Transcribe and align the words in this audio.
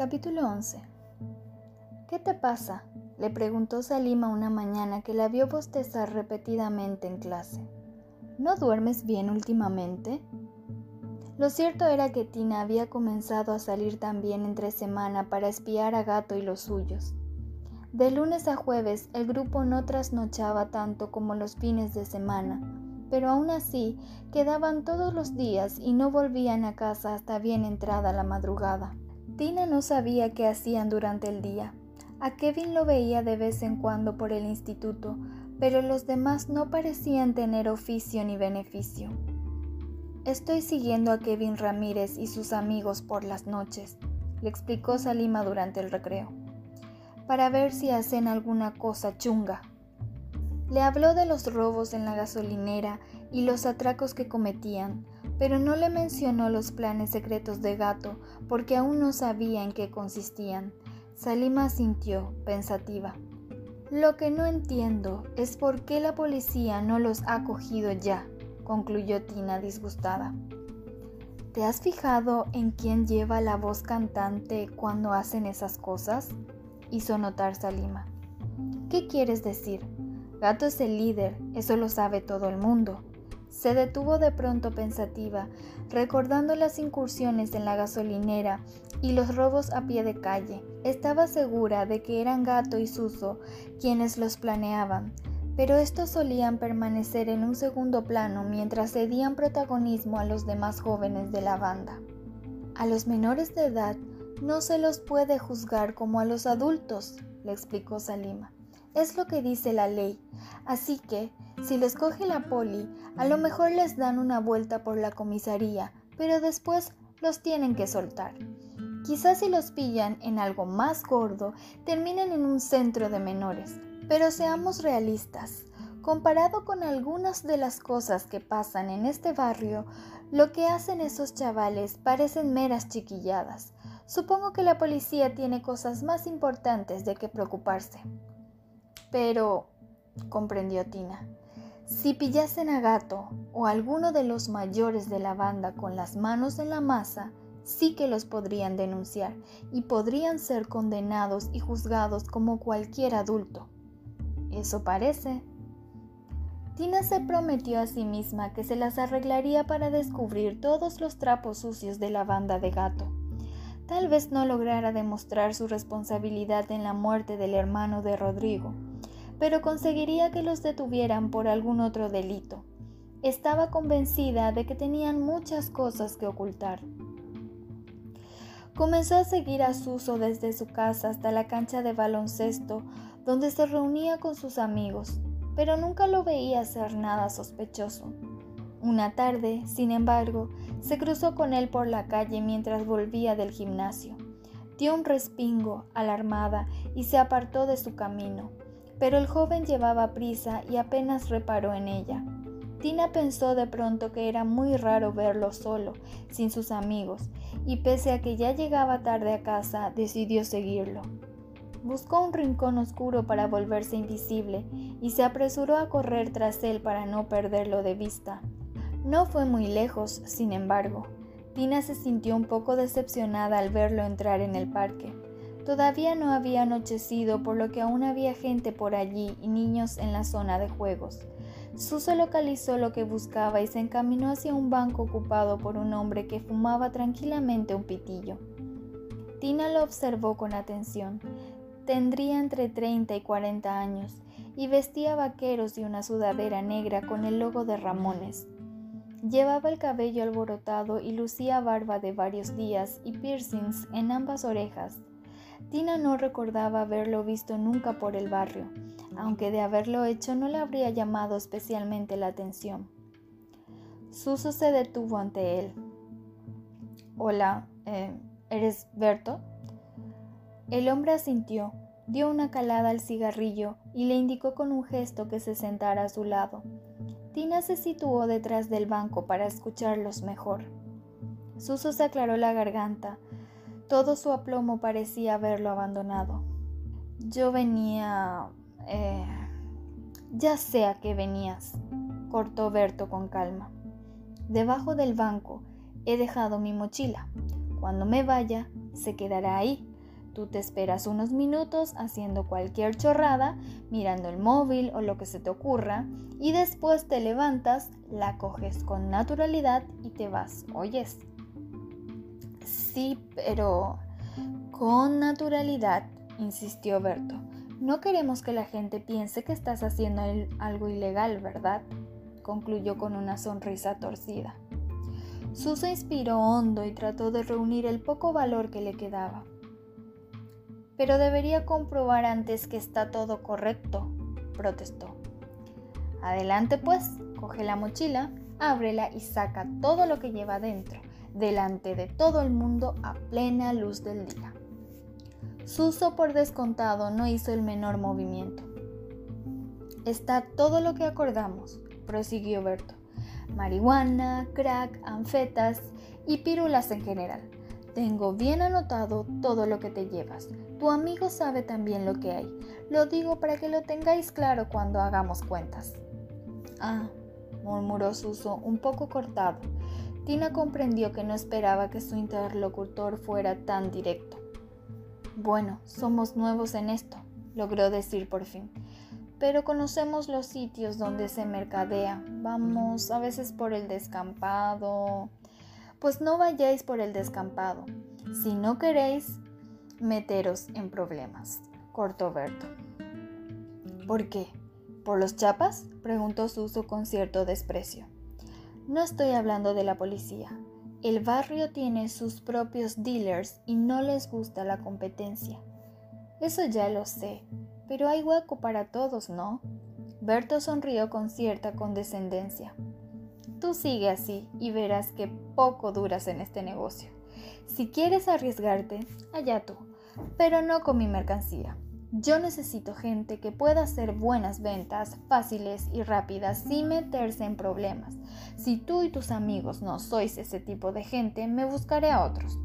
Capítulo 0.00 0.48
11 0.48 0.80
¿Qué 2.08 2.18
te 2.18 2.32
pasa? 2.32 2.84
le 3.18 3.28
preguntó 3.28 3.82
Salima 3.82 4.28
una 4.28 4.48
mañana 4.48 5.02
que 5.02 5.12
la 5.12 5.28
vio 5.28 5.46
bostezar 5.46 6.14
repetidamente 6.14 7.06
en 7.06 7.18
clase. 7.18 7.60
¿No 8.38 8.56
duermes 8.56 9.04
bien 9.04 9.28
últimamente? 9.28 10.22
Lo 11.36 11.50
cierto 11.50 11.84
era 11.84 12.12
que 12.12 12.24
Tina 12.24 12.62
había 12.62 12.88
comenzado 12.88 13.52
a 13.52 13.58
salir 13.58 14.00
también 14.00 14.46
entre 14.46 14.70
semana 14.70 15.28
para 15.28 15.48
espiar 15.48 15.94
a 15.94 16.02
Gato 16.02 16.34
y 16.34 16.40
los 16.40 16.60
suyos. 16.60 17.12
De 17.92 18.10
lunes 18.10 18.48
a 18.48 18.56
jueves 18.56 19.10
el 19.12 19.26
grupo 19.26 19.66
no 19.66 19.84
trasnochaba 19.84 20.70
tanto 20.70 21.10
como 21.10 21.34
los 21.34 21.56
fines 21.56 21.92
de 21.92 22.06
semana, 22.06 22.58
pero 23.10 23.28
aún 23.28 23.50
así 23.50 23.98
quedaban 24.32 24.82
todos 24.82 25.12
los 25.12 25.36
días 25.36 25.78
y 25.78 25.92
no 25.92 26.10
volvían 26.10 26.64
a 26.64 26.74
casa 26.74 27.12
hasta 27.12 27.38
bien 27.38 27.66
entrada 27.66 28.14
la 28.14 28.22
madrugada. 28.24 28.96
Tina 29.40 29.64
no 29.64 29.80
sabía 29.80 30.34
qué 30.34 30.46
hacían 30.46 30.90
durante 30.90 31.26
el 31.30 31.40
día. 31.40 31.72
A 32.20 32.36
Kevin 32.36 32.74
lo 32.74 32.84
veía 32.84 33.22
de 33.22 33.38
vez 33.38 33.62
en 33.62 33.76
cuando 33.76 34.18
por 34.18 34.34
el 34.34 34.44
instituto, 34.44 35.16
pero 35.58 35.80
los 35.80 36.06
demás 36.06 36.50
no 36.50 36.68
parecían 36.68 37.32
tener 37.32 37.70
oficio 37.70 38.22
ni 38.22 38.36
beneficio. 38.36 39.08
Estoy 40.26 40.60
siguiendo 40.60 41.10
a 41.10 41.20
Kevin 41.20 41.56
Ramírez 41.56 42.18
y 42.18 42.26
sus 42.26 42.52
amigos 42.52 43.00
por 43.00 43.24
las 43.24 43.46
noches, 43.46 43.96
le 44.42 44.50
explicó 44.50 44.98
Salima 44.98 45.42
durante 45.42 45.80
el 45.80 45.90
recreo, 45.90 46.30
para 47.26 47.48
ver 47.48 47.72
si 47.72 47.88
hacen 47.88 48.28
alguna 48.28 48.74
cosa 48.74 49.16
chunga. 49.16 49.62
Le 50.68 50.82
habló 50.82 51.14
de 51.14 51.24
los 51.24 51.50
robos 51.50 51.94
en 51.94 52.04
la 52.04 52.14
gasolinera 52.14 53.00
y 53.32 53.46
los 53.46 53.64
atracos 53.64 54.12
que 54.12 54.28
cometían, 54.28 55.06
pero 55.40 55.58
no 55.58 55.74
le 55.74 55.88
mencionó 55.88 56.50
los 56.50 56.70
planes 56.70 57.08
secretos 57.08 57.62
de 57.62 57.74
gato 57.74 58.16
porque 58.46 58.76
aún 58.76 58.98
no 58.98 59.14
sabía 59.14 59.64
en 59.64 59.72
qué 59.72 59.90
consistían. 59.90 60.70
Salima 61.14 61.70
sintió, 61.70 62.34
pensativa. 62.44 63.14
Lo 63.90 64.18
que 64.18 64.30
no 64.30 64.44
entiendo 64.44 65.22
es 65.38 65.56
por 65.56 65.80
qué 65.86 65.98
la 65.98 66.14
policía 66.14 66.82
no 66.82 66.98
los 66.98 67.22
ha 67.26 67.42
cogido 67.44 67.90
ya, 67.90 68.26
concluyó 68.64 69.22
Tina 69.22 69.60
disgustada. 69.60 70.34
¿Te 71.54 71.64
has 71.64 71.80
fijado 71.80 72.48
en 72.52 72.70
quién 72.72 73.06
lleva 73.06 73.40
la 73.40 73.56
voz 73.56 73.82
cantante 73.82 74.68
cuando 74.68 75.14
hacen 75.14 75.46
esas 75.46 75.78
cosas? 75.78 76.28
hizo 76.90 77.16
notar 77.16 77.54
Salima. 77.54 78.04
¿Qué 78.90 79.06
quieres 79.06 79.42
decir? 79.42 79.80
Gato 80.38 80.66
es 80.66 80.82
el 80.82 80.98
líder, 80.98 81.34
eso 81.54 81.78
lo 81.78 81.88
sabe 81.88 82.20
todo 82.20 82.50
el 82.50 82.58
mundo. 82.58 83.02
Se 83.50 83.74
detuvo 83.74 84.18
de 84.18 84.32
pronto 84.32 84.70
pensativa, 84.70 85.48
recordando 85.90 86.54
las 86.54 86.78
incursiones 86.78 87.54
en 87.54 87.64
la 87.64 87.76
gasolinera 87.76 88.60
y 89.02 89.12
los 89.12 89.34
robos 89.34 89.70
a 89.72 89.86
pie 89.86 90.04
de 90.04 90.20
calle. 90.20 90.62
Estaba 90.84 91.26
segura 91.26 91.84
de 91.84 92.02
que 92.02 92.20
eran 92.20 92.44
Gato 92.44 92.78
y 92.78 92.86
Suso 92.86 93.40
quienes 93.80 94.16
los 94.16 94.36
planeaban, 94.36 95.12
pero 95.56 95.76
estos 95.76 96.10
solían 96.10 96.58
permanecer 96.58 97.28
en 97.28 97.44
un 97.44 97.54
segundo 97.54 98.04
plano 98.04 98.44
mientras 98.44 98.92
cedían 98.92 99.34
protagonismo 99.34 100.18
a 100.18 100.24
los 100.24 100.46
demás 100.46 100.80
jóvenes 100.80 101.32
de 101.32 101.42
la 101.42 101.56
banda. 101.56 102.00
A 102.76 102.86
los 102.86 103.06
menores 103.06 103.54
de 103.54 103.66
edad 103.66 103.96
no 104.40 104.60
se 104.62 104.78
los 104.78 105.00
puede 105.00 105.38
juzgar 105.38 105.92
como 105.92 106.20
a 106.20 106.24
los 106.24 106.46
adultos, 106.46 107.16
le 107.44 107.52
explicó 107.52 108.00
Salima. 108.00 108.52
Es 108.94 109.16
lo 109.16 109.26
que 109.26 109.40
dice 109.40 109.72
la 109.72 109.86
ley. 109.86 110.20
Así 110.64 110.98
que, 110.98 111.30
si 111.62 111.78
los 111.78 111.94
coge 111.94 112.26
la 112.26 112.48
poli, 112.48 112.88
a 113.16 113.24
lo 113.24 113.38
mejor 113.38 113.70
les 113.70 113.96
dan 113.96 114.18
una 114.18 114.40
vuelta 114.40 114.82
por 114.82 114.96
la 114.96 115.12
comisaría, 115.12 115.92
pero 116.16 116.40
después 116.40 116.92
los 117.20 117.42
tienen 117.42 117.74
que 117.74 117.86
soltar. 117.86 118.34
Quizás 119.04 119.38
si 119.38 119.48
los 119.48 119.70
pillan 119.70 120.18
en 120.22 120.38
algo 120.38 120.66
más 120.66 121.04
gordo, 121.04 121.54
terminen 121.84 122.32
en 122.32 122.44
un 122.44 122.60
centro 122.60 123.08
de 123.08 123.20
menores. 123.20 123.76
Pero 124.08 124.30
seamos 124.30 124.82
realistas. 124.82 125.64
Comparado 126.02 126.64
con 126.64 126.82
algunas 126.82 127.42
de 127.44 127.58
las 127.58 127.78
cosas 127.78 128.24
que 128.24 128.40
pasan 128.40 128.90
en 128.90 129.06
este 129.06 129.32
barrio, 129.32 129.84
lo 130.32 130.50
que 130.50 130.66
hacen 130.66 131.00
esos 131.00 131.34
chavales 131.34 131.98
parecen 131.98 132.52
meras 132.54 132.88
chiquilladas. 132.88 133.72
Supongo 134.06 134.52
que 134.52 134.62
la 134.62 134.78
policía 134.78 135.34
tiene 135.34 135.62
cosas 135.62 136.02
más 136.02 136.26
importantes 136.26 137.04
de 137.04 137.14
que 137.14 137.28
preocuparse. 137.28 138.00
Pero, 139.10 139.66
comprendió 140.28 140.86
Tina, 140.86 141.26
si 141.86 142.14
pillasen 142.14 142.68
a 142.68 142.80
Gato 142.80 143.30
o 143.52 143.66
alguno 143.66 144.12
de 144.12 144.22
los 144.22 144.48
mayores 144.48 145.08
de 145.10 145.18
la 145.18 145.34
banda 145.34 145.72
con 145.74 145.96
las 145.96 146.16
manos 146.16 146.60
en 146.60 146.70
la 146.70 146.80
masa, 146.80 147.32
sí 147.64 147.94
que 147.94 148.06
los 148.06 148.24
podrían 148.24 148.76
denunciar 148.76 149.34
y 149.72 149.82
podrían 149.82 150.38
ser 150.38 150.68
condenados 150.68 151.50
y 151.52 151.58
juzgados 151.58 152.24
como 152.24 152.60
cualquier 152.60 153.14
adulto. 153.14 153.66
Eso 154.52 154.84
parece. 154.84 155.42
Tina 156.76 157.02
se 157.02 157.20
prometió 157.20 157.80
a 157.80 157.86
sí 157.86 158.04
misma 158.04 158.52
que 158.52 158.64
se 158.64 158.76
las 158.76 158.98
arreglaría 158.98 159.66
para 159.66 159.90
descubrir 159.90 160.60
todos 160.60 161.00
los 161.00 161.18
trapos 161.18 161.58
sucios 161.58 161.98
de 161.98 162.10
la 162.10 162.24
banda 162.24 162.58
de 162.58 162.70
gato. 162.70 163.12
Tal 163.86 164.08
vez 164.08 164.30
no 164.30 164.46
lograra 164.46 164.92
demostrar 164.92 165.54
su 165.54 165.66
responsabilidad 165.66 166.70
en 166.70 166.84
la 166.84 166.92
muerte 166.92 167.36
del 167.36 167.54
hermano 167.54 168.02
de 168.02 168.16
Rodrigo, 168.16 168.72
pero 169.40 169.62
conseguiría 169.62 170.30
que 170.30 170.42
los 170.42 170.62
detuvieran 170.62 171.30
por 171.30 171.48
algún 171.48 171.80
otro 171.80 172.10
delito. 172.10 172.62
Estaba 173.22 173.70
convencida 173.70 174.52
de 174.52 174.66
que 174.66 174.74
tenían 174.74 175.20
muchas 175.20 175.70
cosas 175.70 176.16
que 176.16 176.26
ocultar. 176.26 176.80
Comenzó 178.76 179.16
a 179.16 179.24
seguir 179.24 179.62
a 179.62 179.72
Suso 179.72 180.18
desde 180.18 180.52
su 180.52 180.66
casa 180.66 181.08
hasta 181.08 181.32
la 181.32 181.46
cancha 181.46 181.82
de 181.82 181.94
baloncesto, 181.94 182.82
donde 183.24 183.50
se 183.50 183.64
reunía 183.64 184.18
con 184.18 184.34
sus 184.34 184.58
amigos, 184.58 185.20
pero 185.56 185.78
nunca 185.78 186.06
lo 186.06 186.22
veía 186.22 186.60
hacer 186.60 186.94
nada 186.94 187.30
sospechoso. 187.30 188.12
Una 188.82 189.14
tarde, 189.14 189.62
sin 189.66 189.90
embargo, 189.90 190.50
se 190.80 190.98
cruzó 190.98 191.34
con 191.34 191.54
él 191.54 191.70
por 191.70 191.86
la 191.86 192.08
calle 192.08 192.42
mientras 192.42 192.84
volvía 192.84 193.36
del 193.36 193.52
gimnasio. 193.52 194.16
Dio 194.78 194.94
un 194.94 195.04
respingo, 195.04 195.86
alarmada, 195.94 196.66
y 196.94 197.04
se 197.04 197.18
apartó 197.18 197.66
de 197.66 197.78
su 197.78 197.94
camino 197.94 198.50
pero 199.00 199.18
el 199.18 199.26
joven 199.26 199.64
llevaba 199.64 200.12
prisa 200.12 200.62
y 200.70 200.76
apenas 200.76 201.30
reparó 201.30 201.74
en 201.74 201.88
ella. 201.88 202.22
Tina 202.80 203.12
pensó 203.12 203.54
de 203.54 203.66
pronto 203.66 204.12
que 204.12 204.28
era 204.28 204.44
muy 204.44 204.76
raro 204.76 205.12
verlo 205.12 205.52
solo, 205.52 205.94
sin 206.30 206.50
sus 206.50 206.70
amigos, 206.70 207.30
y 207.66 207.78
pese 207.78 208.12
a 208.12 208.22
que 208.22 208.36
ya 208.36 208.52
llegaba 208.52 209.02
tarde 209.02 209.34
a 209.34 209.42
casa, 209.42 209.92
decidió 209.96 210.44
seguirlo. 210.44 211.02
Buscó 211.82 212.24
un 212.24 212.32
rincón 212.32 212.78
oscuro 212.78 213.26
para 213.26 213.46
volverse 213.46 213.96
invisible 213.96 214.66
y 215.00 215.10
se 215.10 215.24
apresuró 215.24 215.78
a 215.78 215.88
correr 215.88 216.30
tras 216.30 216.62
él 216.62 216.80
para 216.80 217.06
no 217.06 217.28
perderlo 217.28 217.82
de 217.82 217.94
vista. 217.94 218.42
No 219.04 219.24
fue 219.24 219.46
muy 219.46 219.66
lejos, 219.66 220.22
sin 220.26 220.52
embargo. 220.52 221.06
Tina 221.54 221.80
se 221.82 221.94
sintió 221.94 222.36
un 222.36 222.44
poco 222.44 222.76
decepcionada 222.76 223.58
al 223.58 223.70
verlo 223.70 224.04
entrar 224.04 224.40
en 224.40 224.54
el 224.54 224.70
parque. 224.70 225.14
Todavía 225.70 226.16
no 226.16 226.32
había 226.32 226.62
anochecido, 226.62 227.44
por 227.44 227.56
lo 227.56 227.70
que 227.70 227.80
aún 227.80 228.02
había 228.02 228.34
gente 228.34 228.72
por 228.72 228.96
allí 228.96 229.36
y 229.40 229.46
niños 229.46 229.98
en 229.98 230.12
la 230.12 230.24
zona 230.24 230.58
de 230.58 230.68
juegos. 230.68 231.20
Suso 231.76 232.16
localizó 232.16 232.76
lo 232.76 232.92
que 232.92 233.04
buscaba 233.04 233.60
y 233.60 233.68
se 233.68 233.78
encaminó 233.78 234.32
hacia 234.32 234.52
un 234.52 234.68
banco 234.68 235.02
ocupado 235.02 235.58
por 235.58 235.76
un 235.76 235.94
hombre 235.94 236.26
que 236.26 236.40
fumaba 236.40 236.90
tranquilamente 236.90 237.76
un 237.76 237.84
pitillo. 237.84 238.36
Tina 239.40 239.68
lo 239.68 239.84
observó 239.84 240.36
con 240.36 240.54
atención. 240.54 241.20
Tendría 241.86 242.40
entre 242.40 242.68
30 242.68 243.14
y 243.14 243.20
40 243.20 243.78
años 243.78 244.22
y 244.56 244.66
vestía 244.66 245.14
vaqueros 245.14 245.78
y 245.78 245.84
una 245.84 246.02
sudadera 246.02 246.62
negra 246.62 247.02
con 247.02 247.24
el 247.24 247.38
logo 247.38 247.64
de 247.64 247.76
Ramones. 247.76 248.48
Llevaba 249.22 249.68
el 249.68 249.78
cabello 249.78 250.24
alborotado 250.24 250.98
y 250.98 251.12
lucía 251.12 251.60
barba 251.60 252.00
de 252.00 252.10
varios 252.10 252.56
días 252.56 253.00
y 253.04 253.12
piercings 253.12 253.86
en 253.92 254.10
ambas 254.10 254.44
orejas. 254.44 254.98
Tina 255.68 255.98
no 255.98 256.16
recordaba 256.16 256.80
haberlo 256.80 257.22
visto 257.24 257.58
nunca 257.58 257.98
por 257.98 258.16
el 258.16 258.28
barrio, 258.28 258.70
aunque 259.16 259.50
de 259.50 259.60
haberlo 259.60 260.04
hecho 260.04 260.34
no 260.34 260.48
le 260.48 260.58
habría 260.58 260.90
llamado 260.90 261.36
especialmente 261.36 262.16
la 262.16 262.28
atención. 262.28 262.88
Suso 264.10 264.52
se 264.52 264.72
detuvo 264.72 265.18
ante 265.18 265.60
él. 265.60 265.72
Hola, 267.16 267.68
eh, 267.86 268.12
¿eres 268.48 268.88
Berto? 268.94 269.40
El 270.70 270.88
hombre 270.88 271.12
asintió, 271.12 271.72
dio 272.06 272.30
una 272.30 272.50
calada 272.50 272.90
al 272.90 273.00
cigarrillo 273.00 273.76
y 273.94 274.06
le 274.06 274.14
indicó 274.14 274.54
con 274.54 274.72
un 274.72 274.82
gesto 274.82 275.28
que 275.28 275.38
se 275.38 275.54
sentara 275.54 276.04
a 276.04 276.08
su 276.08 276.24
lado. 276.24 276.62
Tina 277.32 277.62
se 277.62 277.76
situó 277.76 278.26
detrás 278.26 278.68
del 278.70 278.86
banco 278.86 279.26
para 279.26 279.46
escucharlos 279.46 280.22
mejor. 280.22 280.64
Suso 281.58 281.92
se 281.92 282.04
aclaró 282.04 282.36
la 282.36 282.52
garganta, 282.52 283.18
todo 283.90 284.14
su 284.14 284.30
aplomo 284.30 284.78
parecía 284.78 285.34
haberlo 285.34 285.68
abandonado. 285.68 286.44
Yo 287.18 287.50
venía... 287.50 288.46
Eh, 288.86 289.26
ya 290.32 290.56
sé 290.56 290.86
a 290.86 291.00
qué 291.00 291.14
venías, 291.14 291.74
cortó 292.30 292.70
Berto 292.70 293.10
con 293.10 293.26
calma. 293.26 293.72
Debajo 294.48 294.94
del 294.94 295.14
banco 295.14 295.62
he 296.06 296.16
dejado 296.16 296.60
mi 296.60 296.72
mochila. 296.72 297.26
Cuando 297.80 298.06
me 298.06 298.22
vaya, 298.22 298.70
se 298.94 299.16
quedará 299.16 299.56
ahí, 299.58 299.90
Tú 300.32 300.46
te 300.46 300.60
esperas 300.60 301.08
unos 301.08 301.32
minutos 301.32 301.92
haciendo 301.96 302.46
cualquier 302.46 302.96
chorrada, 302.96 303.58
mirando 303.90 304.28
el 304.28 304.38
móvil 304.38 304.92
o 304.94 305.00
lo 305.00 305.18
que 305.18 305.26
se 305.26 305.40
te 305.40 305.50
ocurra, 305.50 306.06
y 306.38 306.52
después 306.52 307.08
te 307.08 307.20
levantas, 307.20 307.90
la 308.08 308.38
coges 308.38 308.84
con 308.84 309.10
naturalidad 309.10 309.82
y 310.04 310.10
te 310.10 310.28
vas. 310.28 310.64
¿Oyes? 310.72 311.18
Sí, 312.64 313.18
pero 313.34 313.98
con 314.70 315.20
naturalidad, 315.20 316.04
insistió 316.38 317.00
Berto. 317.00 317.34
No 317.80 318.00
queremos 318.00 318.42
que 318.42 318.52
la 318.52 318.64
gente 318.64 319.00
piense 319.00 319.42
que 319.42 319.52
estás 319.52 319.82
haciendo 319.82 320.22
algo 320.58 320.88
ilegal, 320.88 321.38
¿verdad? 321.38 321.82
concluyó 322.42 322.98
con 322.98 323.14
una 323.14 323.38
sonrisa 323.38 323.98
torcida. 323.98 324.54
Suso 325.52 325.86
inspiró 325.86 326.38
hondo 326.38 326.84
y 326.84 326.92
trató 326.92 327.30
de 327.30 327.42
reunir 327.42 327.86
el 327.86 328.00
poco 328.00 328.32
valor 328.32 328.70
que 328.70 328.80
le 328.80 328.94
quedaba. 328.94 329.44
Pero 330.96 331.18
debería 331.18 331.64
comprobar 331.64 332.24
antes 332.24 332.66
que 332.66 332.76
está 332.76 333.10
todo 333.10 333.42
correcto, 333.42 334.10
protestó. 334.54 335.16
Adelante 336.22 336.76
pues, 336.76 337.10
coge 337.38 337.64
la 337.64 337.76
mochila, 337.76 338.30
ábrela 338.58 339.10
y 339.10 339.20
saca 339.20 339.66
todo 339.80 340.06
lo 340.06 340.18
que 340.18 340.32
lleva 340.32 340.60
dentro, 340.60 341.00
delante 341.34 341.94
de 341.94 342.06
todo 342.06 342.40
el 342.40 342.50
mundo 342.50 342.94
a 343.02 343.14
plena 343.14 343.72
luz 343.72 344.02
del 344.02 344.26
día. 344.26 344.54
Suso 345.64 346.16
por 346.16 346.32
descontado 346.32 347.10
no 347.10 347.26
hizo 347.26 347.52
el 347.52 347.62
menor 347.62 347.98
movimiento. 347.98 348.64
Está 350.04 350.42
todo 350.56 350.80
lo 350.80 350.94
que 350.94 351.04
acordamos, 351.04 351.80
prosiguió 352.06 352.62
Berto. 352.62 352.94
Marihuana, 353.54 354.48
crack, 354.54 355.00
anfetas 355.04 355.82
y 356.26 356.38
pirulas 356.38 356.90
en 356.90 357.02
general. 357.02 357.40
Tengo 357.94 358.32
bien 358.32 358.62
anotado 358.62 359.26
todo 359.42 359.66
lo 359.66 359.80
que 359.80 359.90
te 359.90 360.06
llevas. 360.06 360.48
Tu 360.78 360.90
amigo 360.90 361.28
sabe 361.28 361.62
también 361.62 362.06
lo 362.06 362.14
que 362.14 362.32
hay. 362.32 362.60
Lo 362.88 363.06
digo 363.06 363.40
para 363.40 363.56
que 363.56 363.68
lo 363.68 363.82
tengáis 363.82 364.32
claro 364.32 364.68
cuando 364.68 365.00
hagamos 365.00 365.42
cuentas. 365.42 365.94
Ah, 366.80 367.08
murmuró 367.62 368.14
Suso, 368.14 368.56
un 368.56 368.78
poco 368.78 369.08
cortado. 369.08 369.58
Tina 370.24 370.52
comprendió 370.52 371.12
que 371.12 371.24
no 371.24 371.34
esperaba 371.34 371.90
que 371.90 372.00
su 372.00 372.16
interlocutor 372.16 373.18
fuera 373.18 373.56
tan 373.64 373.90
directo. 373.90 374.38
Bueno, 375.36 375.80
somos 375.84 376.36
nuevos 376.36 376.74
en 376.74 376.90
esto, 376.90 377.16
logró 377.54 377.90
decir 377.90 378.28
por 378.28 378.44
fin 378.44 378.70
pero 379.40 379.64
conocemos 379.64 380.28
los 380.28 380.44
sitios 380.44 380.98
donde 380.98 381.28
se 381.28 381.46
mercadea. 381.46 382.22
Vamos 382.28 383.10
a 383.10 383.18
veces 383.18 383.52
por 383.52 383.72
el 383.72 383.88
descampado. 383.88 385.30
Pues 385.98 386.20
no 386.20 386.36
vayáis 386.36 386.82
por 386.82 387.00
el 387.00 387.14
descampado. 387.14 387.86
Si 388.42 388.54
no 388.54 388.78
queréis 388.78 389.40
meteros 389.98 390.68
en 390.74 390.90
problemas, 390.90 391.62
cortó 391.92 392.32
Berto. 392.32 392.66
¿Por 394.06 394.28
qué? 394.28 394.46
¿Por 395.04 395.18
los 395.18 395.36
chapas? 395.36 395.86
preguntó 396.02 396.50
Suso 396.50 396.86
con 396.86 397.06
cierto 397.06 397.46
desprecio. 397.46 398.09
No 398.88 399.02
estoy 399.02 399.30
hablando 399.30 399.74
de 399.74 399.84
la 399.84 399.96
policía. 399.96 400.58
El 401.02 401.20
barrio 401.20 401.72
tiene 401.72 402.08
sus 402.08 402.40
propios 402.40 403.02
dealers 403.02 403.60
y 403.64 403.76
no 403.76 404.02
les 404.02 404.30
gusta 404.30 404.64
la 404.64 404.78
competencia. 404.78 405.58
Eso 406.40 406.66
ya 406.66 406.88
lo 406.88 407.06
sé, 407.06 407.42
pero 407.88 408.08
hay 408.08 408.22
hueco 408.22 408.60
para 408.60 408.90
todos, 408.90 409.30
¿no? 409.30 409.60
Berto 410.20 410.60
sonrió 410.60 411.08
con 411.08 411.30
cierta 411.30 411.72
condescendencia. 411.72 412.74
Tú 413.60 413.74
sigue 413.74 414.10
así 414.10 414.48
y 414.58 414.72
verás 414.72 415.12
que 415.12 415.28
poco 415.54 415.92
duras 415.92 416.26
en 416.28 416.40
este 416.40 416.62
negocio. 416.62 417.10
Si 417.66 417.88
quieres 417.88 418.28
arriesgarte, 418.28 419.06
allá 419.32 419.64
tú, 419.64 419.74
pero 420.36 420.62
no 420.62 420.80
con 420.80 420.98
mi 420.98 421.06
mercancía. 421.06 421.76
Yo 422.12 422.40
necesito 422.40 422.94
gente 422.94 423.38
que 423.38 423.52
pueda 423.52 423.82
hacer 423.82 424.12
buenas 424.12 424.62
ventas 424.62 425.16
fáciles 425.28 425.88
y 425.92 426.02
rápidas 426.02 426.58
sin 426.58 426.88
meterse 426.88 427.44
en 427.44 427.54
problemas. 427.54 428.14
Si 428.56 428.78
tú 428.78 429.04
y 429.04 429.10
tus 429.10 429.30
amigos 429.30 429.80
no 429.80 430.00
sois 430.00 430.36
ese 430.36 430.58
tipo 430.58 430.90
de 430.90 431.04
gente, 431.04 431.46
me 431.46 431.64
buscaré 431.64 432.10
a 432.10 432.24
otros. 432.24 432.58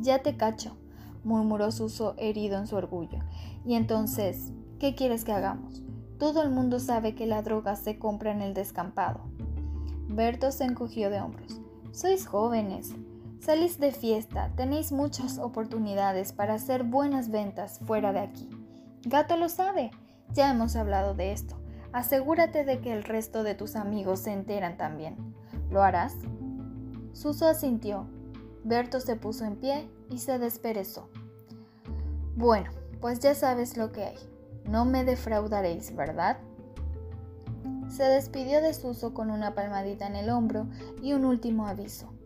Ya 0.00 0.18
te 0.18 0.36
cacho, 0.36 0.76
murmuró 1.22 1.70
Suso 1.70 2.14
herido 2.18 2.58
en 2.58 2.66
su 2.66 2.74
orgullo. 2.74 3.20
Y 3.64 3.74
entonces, 3.74 4.52
¿qué 4.80 4.96
quieres 4.96 5.24
que 5.24 5.32
hagamos? 5.32 5.82
Todo 6.18 6.42
el 6.42 6.50
mundo 6.50 6.80
sabe 6.80 7.14
que 7.14 7.26
la 7.26 7.42
droga 7.42 7.76
se 7.76 8.00
compra 8.00 8.32
en 8.32 8.42
el 8.42 8.52
descampado. 8.52 9.20
Berto 10.08 10.50
se 10.50 10.64
encogió 10.64 11.10
de 11.10 11.20
hombros. 11.20 11.60
Sois 11.92 12.26
jóvenes. 12.26 12.94
Salís 13.40 13.78
de 13.78 13.92
fiesta, 13.92 14.50
tenéis 14.56 14.90
muchas 14.90 15.38
oportunidades 15.38 16.32
para 16.32 16.54
hacer 16.54 16.82
buenas 16.82 17.30
ventas 17.30 17.78
fuera 17.86 18.12
de 18.12 18.18
aquí. 18.20 18.48
Gato 19.04 19.36
lo 19.36 19.48
sabe. 19.48 19.90
Ya 20.34 20.50
hemos 20.50 20.76
hablado 20.76 21.14
de 21.14 21.32
esto. 21.32 21.56
Asegúrate 21.92 22.64
de 22.64 22.80
que 22.80 22.92
el 22.92 23.04
resto 23.04 23.44
de 23.44 23.54
tus 23.54 23.76
amigos 23.76 24.20
se 24.20 24.32
enteran 24.32 24.76
también. 24.76 25.16
¿Lo 25.70 25.82
harás? 25.82 26.14
Suso 27.12 27.48
asintió. 27.48 28.06
Berto 28.64 29.00
se 29.00 29.16
puso 29.16 29.44
en 29.44 29.56
pie 29.56 29.88
y 30.10 30.18
se 30.18 30.38
desperezó. 30.38 31.08
Bueno, 32.36 32.70
pues 33.00 33.20
ya 33.20 33.34
sabes 33.34 33.76
lo 33.76 33.92
que 33.92 34.04
hay. 34.04 34.18
No 34.64 34.84
me 34.84 35.04
defraudaréis, 35.04 35.94
¿verdad? 35.94 36.38
Se 37.88 38.02
despidió 38.02 38.60
de 38.60 38.74
Suso 38.74 39.14
con 39.14 39.30
una 39.30 39.54
palmadita 39.54 40.06
en 40.06 40.16
el 40.16 40.28
hombro 40.28 40.66
y 41.00 41.14
un 41.14 41.24
último 41.24 41.66
aviso. 41.66 42.17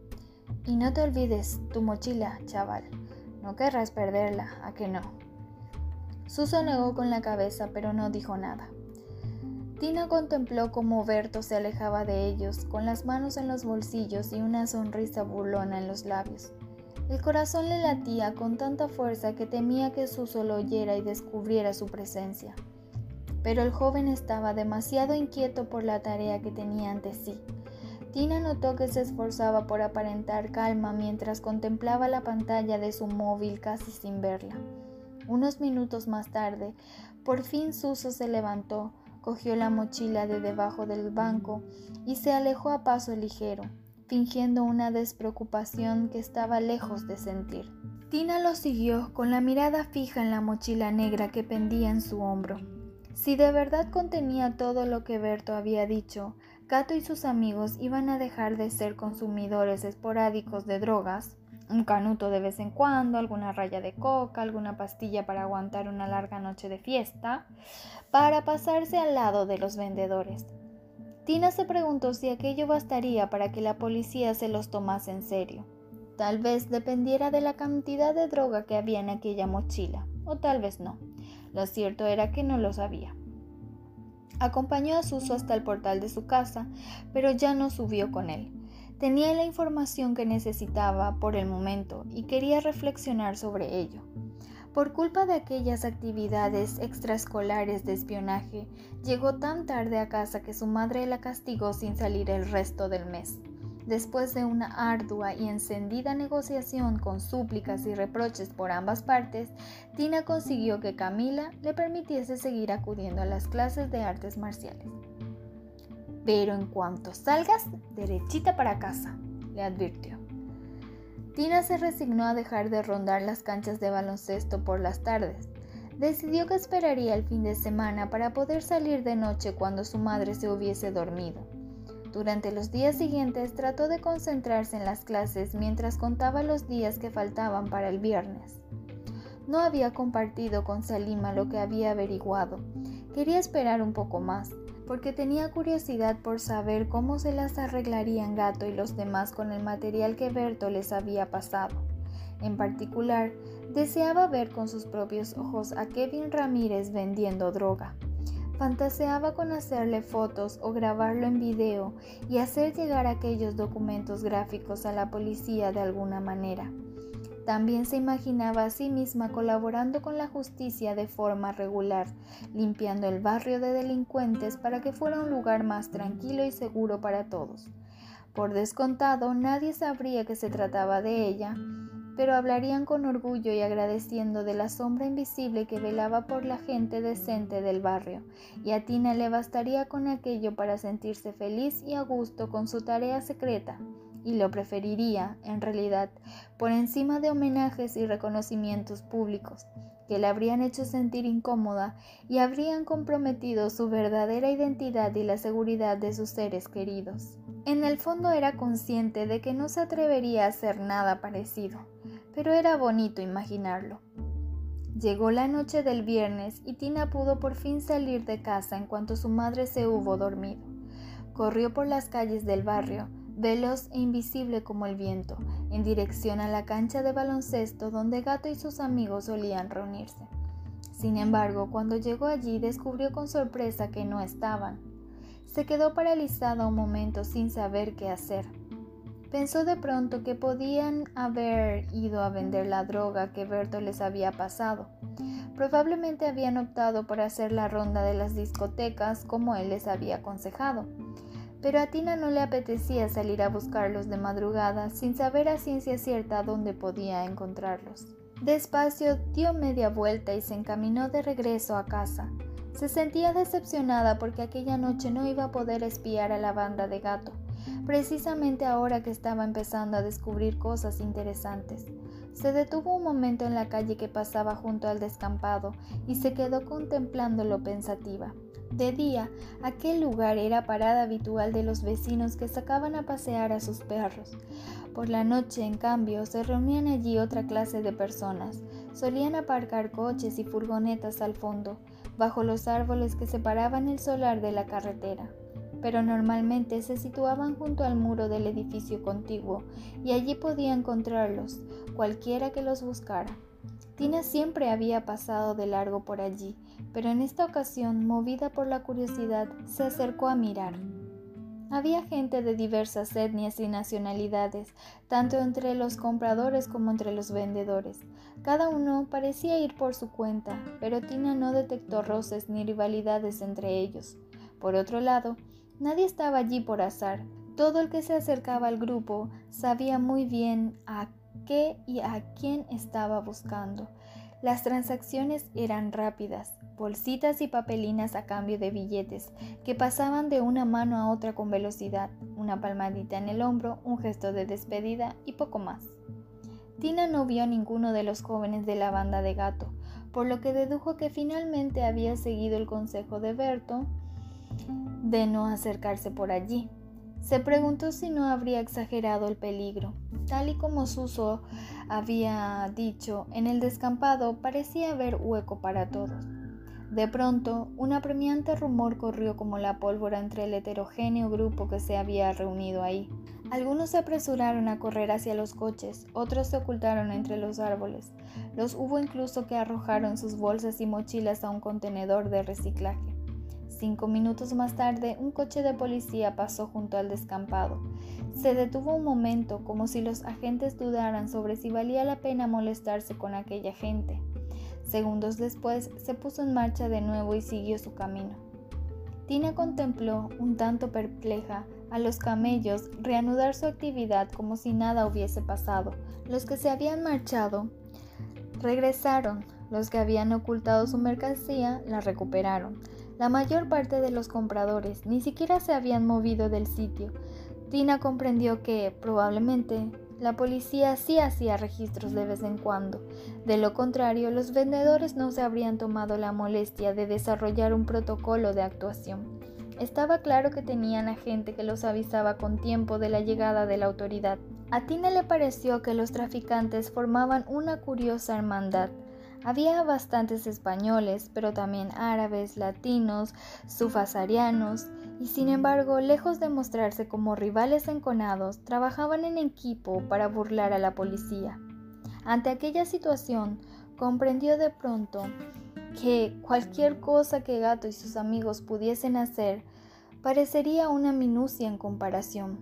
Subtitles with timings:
[0.66, 2.84] Y no te olvides tu mochila, chaval.
[3.43, 5.00] No querrás perderla, ¿a que no?
[6.26, 8.69] Suso negó con la cabeza, pero no dijo nada.
[9.81, 14.40] Tina contempló cómo Berto se alejaba de ellos, con las manos en los bolsillos y
[14.40, 16.52] una sonrisa burlona en los labios.
[17.08, 21.75] El corazón le latía con tanta fuerza que temía que Suso lo oyera y descubriera
[21.75, 22.54] su presencia.
[23.43, 27.40] Pero el joven estaba demasiado inquieto por la tarea que tenía ante sí.
[28.12, 33.61] Tina notó que se esforzaba por aparentar calma mientras contemplaba la pantalla de su móvil
[33.61, 34.57] casi sin verla.
[35.28, 36.75] Unos minutos más tarde,
[37.25, 41.62] por fin Suso se levantó, cogió la mochila de debajo del banco
[42.04, 43.64] y se alejó a paso ligero
[44.12, 47.73] fingiendo una despreocupación que estaba lejos de sentir.
[48.11, 52.21] Tina lo siguió con la mirada fija en la mochila negra que pendía en su
[52.21, 52.61] hombro.
[53.14, 56.35] Si de verdad contenía todo lo que Berto había dicho,
[56.73, 61.37] Gato y sus amigos iban a dejar de ser consumidores esporádicos de drogas,
[61.69, 66.09] un canuto de vez en cuando, alguna raya de coca, alguna pastilla para aguantar una
[66.09, 67.45] larga noche de fiesta,
[68.11, 70.47] para pasarse al lado de los vendedores.
[71.26, 75.67] Tina se preguntó si aquello bastaría para que la policía se los tomase en serio.
[76.17, 80.62] Tal vez dependiera de la cantidad de droga que había en aquella mochila, o tal
[80.62, 80.97] vez no.
[81.52, 83.14] Lo cierto era que no lo sabía.
[84.42, 86.66] Acompañó a Suso hasta el portal de su casa,
[87.12, 88.50] pero ya no subió con él.
[88.99, 94.02] Tenía la información que necesitaba por el momento y quería reflexionar sobre ello.
[94.75, 98.66] Por culpa de aquellas actividades extraescolares de espionaje,
[99.04, 103.06] llegó tan tarde a casa que su madre la castigó sin salir el resto del
[103.06, 103.38] mes.
[103.86, 109.48] Después de una ardua y encendida negociación con súplicas y reproches por ambas partes,
[109.96, 114.86] Tina consiguió que Camila le permitiese seguir acudiendo a las clases de artes marciales.
[116.24, 119.16] Pero en cuanto salgas, derechita para casa,
[119.52, 120.18] le advirtió.
[121.34, 125.48] Tina se resignó a dejar de rondar las canchas de baloncesto por las tardes.
[125.98, 130.34] Decidió que esperaría el fin de semana para poder salir de noche cuando su madre
[130.34, 131.51] se hubiese dormido.
[132.12, 137.11] Durante los días siguientes trató de concentrarse en las clases mientras contaba los días que
[137.11, 138.61] faltaban para el viernes.
[139.47, 142.61] No había compartido con Salima lo que había averiguado.
[143.14, 144.50] Quería esperar un poco más,
[144.87, 149.62] porque tenía curiosidad por saber cómo se las arreglarían Gato y los demás con el
[149.62, 151.75] material que Berto les había pasado.
[152.42, 153.33] En particular,
[153.73, 157.95] deseaba ver con sus propios ojos a Kevin Ramírez vendiendo droga.
[158.59, 161.94] Fantaseaba con hacerle fotos o grabarlo en video
[162.28, 166.71] y hacer llegar aquellos documentos gráficos a la policía de alguna manera.
[167.44, 172.06] También se imaginaba a sí misma colaborando con la justicia de forma regular,
[172.54, 177.25] limpiando el barrio de delincuentes para que fuera un lugar más tranquilo y seguro para
[177.25, 177.68] todos.
[178.32, 181.56] Por descontado, nadie sabría que se trataba de ella,
[182.16, 187.00] pero hablarían con orgullo y agradeciendo de la sombra invisible que velaba por la gente
[187.00, 188.23] decente del barrio,
[188.64, 192.83] y a Tina le bastaría con aquello para sentirse feliz y a gusto con su
[192.83, 193.78] tarea secreta,
[194.25, 196.11] y lo preferiría, en realidad,
[196.59, 199.66] por encima de homenajes y reconocimientos públicos,
[200.09, 201.97] que la habrían hecho sentir incómoda
[202.28, 207.38] y habrían comprometido su verdadera identidad y la seguridad de sus seres queridos.
[207.64, 211.78] En el fondo era consciente de que no se atrevería a hacer nada parecido,
[212.34, 214.00] pero era bonito imaginarlo.
[214.98, 219.16] Llegó la noche del viernes y Tina pudo por fin salir de casa en cuanto
[219.16, 220.62] su madre se hubo dormido.
[221.32, 225.38] Corrió por las calles del barrio, veloz e invisible como el viento,
[225.70, 230.28] en dirección a la cancha de baloncesto donde Gato y sus amigos solían reunirse.
[230.92, 234.78] Sin embargo, cuando llegó allí descubrió con sorpresa que no estaban.
[235.46, 238.46] Se quedó paralizada un momento sin saber qué hacer.
[239.32, 244.30] Pensó de pronto que podían haber ido a vender la droga que Berto les había
[244.30, 244.86] pasado.
[245.56, 250.86] Probablemente habían optado por hacer la ronda de las discotecas como él les había aconsejado
[251.62, 255.96] pero a Tina no le apetecía salir a buscarlos de madrugada sin saber a ciencia
[255.96, 258.04] cierta dónde podía encontrarlos.
[258.42, 262.28] Despacio dio media vuelta y se encaminó de regreso a casa.
[262.74, 266.98] Se sentía decepcionada porque aquella noche no iba a poder espiar a la banda de
[266.98, 267.30] gato,
[267.87, 271.87] precisamente ahora que estaba empezando a descubrir cosas interesantes.
[272.33, 275.73] Se detuvo un momento en la calle que pasaba junto al descampado
[276.07, 278.35] y se quedó contemplándolo pensativa.
[278.73, 279.28] De día,
[279.62, 284.38] aquel lugar era parada habitual de los vecinos que sacaban a pasear a sus perros.
[284.95, 288.62] Por la noche, en cambio, se reunían allí otra clase de personas.
[288.95, 291.76] Solían aparcar coches y furgonetas al fondo,
[292.16, 295.28] bajo los árboles que separaban el solar de la carretera.
[295.82, 299.64] Pero normalmente se situaban junto al muro del edificio contiguo
[300.02, 301.60] y allí podía encontrarlos,
[301.94, 303.36] cualquiera que los buscara.
[303.96, 306.56] Tina siempre había pasado de largo por allí,
[306.94, 310.74] pero en esta ocasión, movida por la curiosidad, se acercó a mirar.
[311.70, 314.74] Había gente de diversas etnias y nacionalidades,
[315.08, 318.00] tanto entre los compradores como entre los vendedores.
[318.42, 323.78] Cada uno parecía ir por su cuenta, pero Tina no detectó roces ni rivalidades entre
[323.78, 324.18] ellos.
[324.58, 325.36] Por otro lado,
[325.81, 327.25] nadie estaba allí por azar.
[327.57, 331.09] Todo el que se acercaba al grupo sabía muy bien a
[331.47, 333.88] qué y a quién estaba buscando.
[334.43, 339.33] Las transacciones eran rápidas, bolsitas y papelinas a cambio de billetes,
[339.64, 343.99] que pasaban de una mano a otra con velocidad, una palmadita en el hombro, un
[343.99, 345.85] gesto de despedida y poco más.
[346.81, 349.73] Tina no vio a ninguno de los jóvenes de la banda de gato,
[350.12, 353.87] por lo que dedujo que finalmente había seguido el consejo de Berto
[355.02, 356.71] de no acercarse por allí.
[357.21, 359.94] Se preguntó si no habría exagerado el peligro.
[360.26, 361.42] Tal y como Suso
[361.88, 366.26] había dicho, en el descampado parecía haber hueco para todos.
[366.90, 371.97] De pronto, un apremiante rumor corrió como la pólvora entre el heterogéneo grupo que se
[371.97, 373.09] había reunido ahí.
[373.50, 378.12] Algunos se apresuraron a correr hacia los coches, otros se ocultaron entre los árboles.
[378.56, 383.12] Los hubo incluso que arrojaron sus bolsas y mochilas a un contenedor de reciclaje.
[383.82, 387.80] Cinco minutos más tarde, un coche de policía pasó junto al descampado.
[388.32, 393.18] Se detuvo un momento, como si los agentes dudaran sobre si valía la pena molestarse
[393.18, 394.20] con aquella gente.
[394.86, 398.36] Segundos después, se puso en marcha de nuevo y siguió su camino.
[399.26, 405.42] Tina contempló, un tanto perpleja, a los camellos reanudar su actividad como si nada hubiese
[405.42, 405.90] pasado.
[406.28, 407.68] Los que se habían marchado
[408.60, 412.91] regresaron, los que habían ocultado su mercancía la recuperaron.
[413.19, 417.12] La mayor parte de los compradores ni siquiera se habían movido del sitio.
[417.71, 419.87] Tina comprendió que, probablemente,
[420.23, 423.02] La policía sí hacía registros de vez en cuando.
[423.45, 428.52] De lo contrario, los vendedores no se habrían tomado la molestia de desarrollar un protocolo
[428.52, 429.40] de actuación.
[429.81, 433.78] Estaba claro que tenían a gente que los avisaba con tiempo de la llegada de
[433.78, 434.38] la autoridad.
[434.71, 438.90] A Tina le pareció que los traficantes formaban una curiosa hermandad.
[439.44, 443.34] Había bastantes españoles, pero también árabes, latinos,
[443.66, 444.87] sufasarianos,
[445.20, 450.78] y sin embargo, lejos de mostrarse como rivales enconados, trabajaban en equipo para burlar a
[450.78, 451.58] la policía.
[452.25, 453.58] Ante aquella situación,
[453.96, 455.25] comprendió de pronto
[456.00, 459.62] que cualquier cosa que Gato y sus amigos pudiesen hacer
[460.22, 462.58] parecería una minucia en comparación,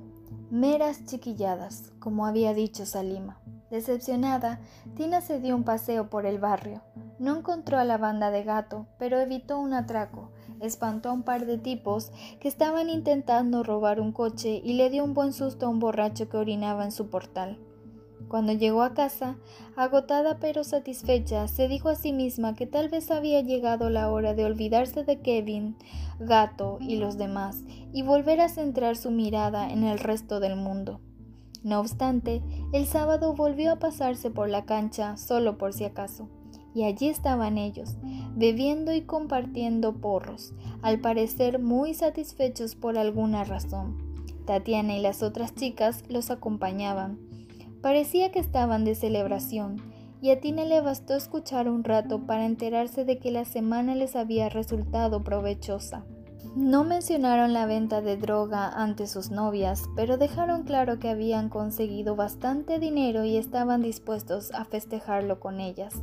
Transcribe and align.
meras 0.50 1.04
chiquilladas, 1.04 1.92
como 1.98 2.26
había 2.26 2.54
dicho 2.54 2.86
Salima. 2.86 3.38
Decepcionada, 3.70 4.60
Tina 4.96 5.20
se 5.20 5.40
dio 5.40 5.54
un 5.54 5.64
paseo 5.64 6.10
por 6.10 6.26
el 6.26 6.38
barrio. 6.38 6.82
No 7.18 7.36
encontró 7.36 7.78
a 7.78 7.84
la 7.84 7.98
banda 7.98 8.30
de 8.30 8.42
gato, 8.42 8.86
pero 8.98 9.18
evitó 9.18 9.58
un 9.58 9.74
atraco 9.74 10.30
espantó 10.60 11.08
a 11.08 11.12
un 11.12 11.22
par 11.22 11.46
de 11.46 11.58
tipos 11.58 12.12
que 12.38 12.48
estaban 12.48 12.88
intentando 12.88 13.62
robar 13.62 14.00
un 14.00 14.12
coche 14.12 14.60
y 14.62 14.74
le 14.74 14.90
dio 14.90 15.04
un 15.04 15.14
buen 15.14 15.32
susto 15.32 15.66
a 15.66 15.68
un 15.68 15.78
borracho 15.78 16.28
que 16.28 16.36
orinaba 16.36 16.84
en 16.84 16.92
su 16.92 17.08
portal. 17.08 17.58
Cuando 18.28 18.52
llegó 18.52 18.82
a 18.82 18.94
casa, 18.94 19.38
agotada 19.76 20.38
pero 20.38 20.62
satisfecha, 20.62 21.48
se 21.48 21.66
dijo 21.66 21.88
a 21.88 21.96
sí 21.96 22.12
misma 22.12 22.54
que 22.54 22.66
tal 22.66 22.88
vez 22.88 23.10
había 23.10 23.40
llegado 23.40 23.90
la 23.90 24.10
hora 24.10 24.34
de 24.34 24.44
olvidarse 24.44 25.02
de 25.02 25.20
Kevin, 25.20 25.76
Gato 26.20 26.78
y 26.80 26.96
los 26.96 27.16
demás 27.16 27.64
y 27.92 28.02
volver 28.02 28.40
a 28.40 28.48
centrar 28.48 28.96
su 28.96 29.10
mirada 29.10 29.70
en 29.70 29.82
el 29.82 29.98
resto 29.98 30.38
del 30.38 30.54
mundo. 30.54 31.00
No 31.62 31.80
obstante, 31.80 32.42
el 32.72 32.86
sábado 32.86 33.34
volvió 33.34 33.72
a 33.72 33.78
pasarse 33.78 34.30
por 34.30 34.48
la 34.48 34.64
cancha 34.64 35.16
solo 35.16 35.58
por 35.58 35.72
si 35.72 35.84
acaso 35.84 36.28
y 36.74 36.84
allí 36.84 37.08
estaban 37.08 37.58
ellos, 37.58 37.96
bebiendo 38.34 38.92
y 38.92 39.02
compartiendo 39.02 39.94
porros, 39.94 40.54
al 40.82 41.00
parecer 41.00 41.58
muy 41.58 41.94
satisfechos 41.94 42.74
por 42.76 42.96
alguna 42.96 43.44
razón. 43.44 43.98
Tatiana 44.46 44.96
y 44.96 45.00
las 45.00 45.22
otras 45.22 45.54
chicas 45.54 46.04
los 46.08 46.30
acompañaban. 46.30 47.18
Parecía 47.82 48.30
que 48.30 48.38
estaban 48.38 48.84
de 48.84 48.94
celebración, 48.94 49.76
y 50.22 50.30
a 50.30 50.40
Tina 50.40 50.64
le 50.64 50.80
bastó 50.80 51.14
escuchar 51.14 51.68
un 51.68 51.82
rato 51.82 52.26
para 52.26 52.44
enterarse 52.44 53.04
de 53.04 53.18
que 53.18 53.30
la 53.30 53.46
semana 53.46 53.94
les 53.94 54.16
había 54.16 54.48
resultado 54.48 55.24
provechosa. 55.24 56.04
No 56.56 56.82
mencionaron 56.82 57.52
la 57.52 57.66
venta 57.66 58.00
de 58.00 58.16
droga 58.16 58.68
ante 58.68 59.06
sus 59.06 59.30
novias, 59.30 59.84
pero 59.94 60.16
dejaron 60.16 60.64
claro 60.64 60.98
que 60.98 61.08
habían 61.08 61.48
conseguido 61.48 62.16
bastante 62.16 62.80
dinero 62.80 63.24
y 63.24 63.36
estaban 63.36 63.82
dispuestos 63.82 64.50
a 64.50 64.64
festejarlo 64.64 65.38
con 65.38 65.60
ellas. 65.60 65.94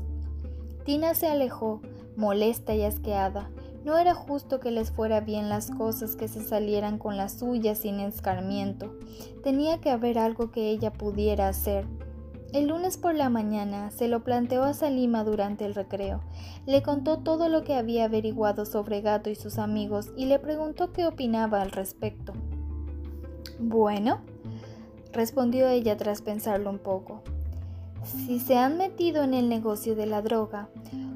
Tina 0.85 1.15
se 1.15 1.27
alejó, 1.27 1.81
molesta 2.15 2.73
y 2.73 2.83
asqueada. 2.83 3.49
No 3.83 3.97
era 3.97 4.13
justo 4.13 4.61
que 4.61 4.71
les 4.71 4.89
fuera 4.89 5.19
bien 5.19 5.49
las 5.49 5.69
cosas 5.69 6.15
que 6.15 6.29
se 6.29 6.41
salieran 6.41 6.97
con 6.97 7.17
las 7.17 7.33
suyas 7.33 7.79
sin 7.79 7.99
escarmiento. 7.99 8.95
Tenía 9.43 9.81
que 9.81 9.89
haber 9.89 10.17
algo 10.17 10.49
que 10.51 10.69
ella 10.69 10.93
pudiera 10.93 11.49
hacer. 11.49 11.85
El 12.53 12.67
lunes 12.67 12.97
por 12.97 13.13
la 13.13 13.29
mañana 13.29 13.91
se 13.91 14.07
lo 14.07 14.23
planteó 14.23 14.63
a 14.63 14.73
Salima 14.73 15.25
durante 15.25 15.65
el 15.65 15.75
recreo. 15.75 16.21
Le 16.65 16.81
contó 16.81 17.19
todo 17.19 17.49
lo 17.49 17.63
que 17.63 17.75
había 17.75 18.05
averiguado 18.05 18.65
sobre 18.65 19.01
Gato 19.01 19.29
y 19.29 19.35
sus 19.35 19.57
amigos 19.57 20.11
y 20.15 20.25
le 20.25 20.39
preguntó 20.39 20.93
qué 20.93 21.05
opinaba 21.05 21.61
al 21.61 21.71
respecto. 21.71 22.33
Bueno, 23.59 24.21
respondió 25.11 25.67
ella 25.67 25.97
tras 25.97 26.21
pensarlo 26.21 26.69
un 26.69 26.79
poco. 26.79 27.21
Si 28.03 28.39
se 28.39 28.57
han 28.57 28.77
metido 28.77 29.23
en 29.23 29.33
el 29.33 29.49
negocio 29.49 29.95
de 29.95 30.05
la 30.05 30.21
droga, 30.21 30.69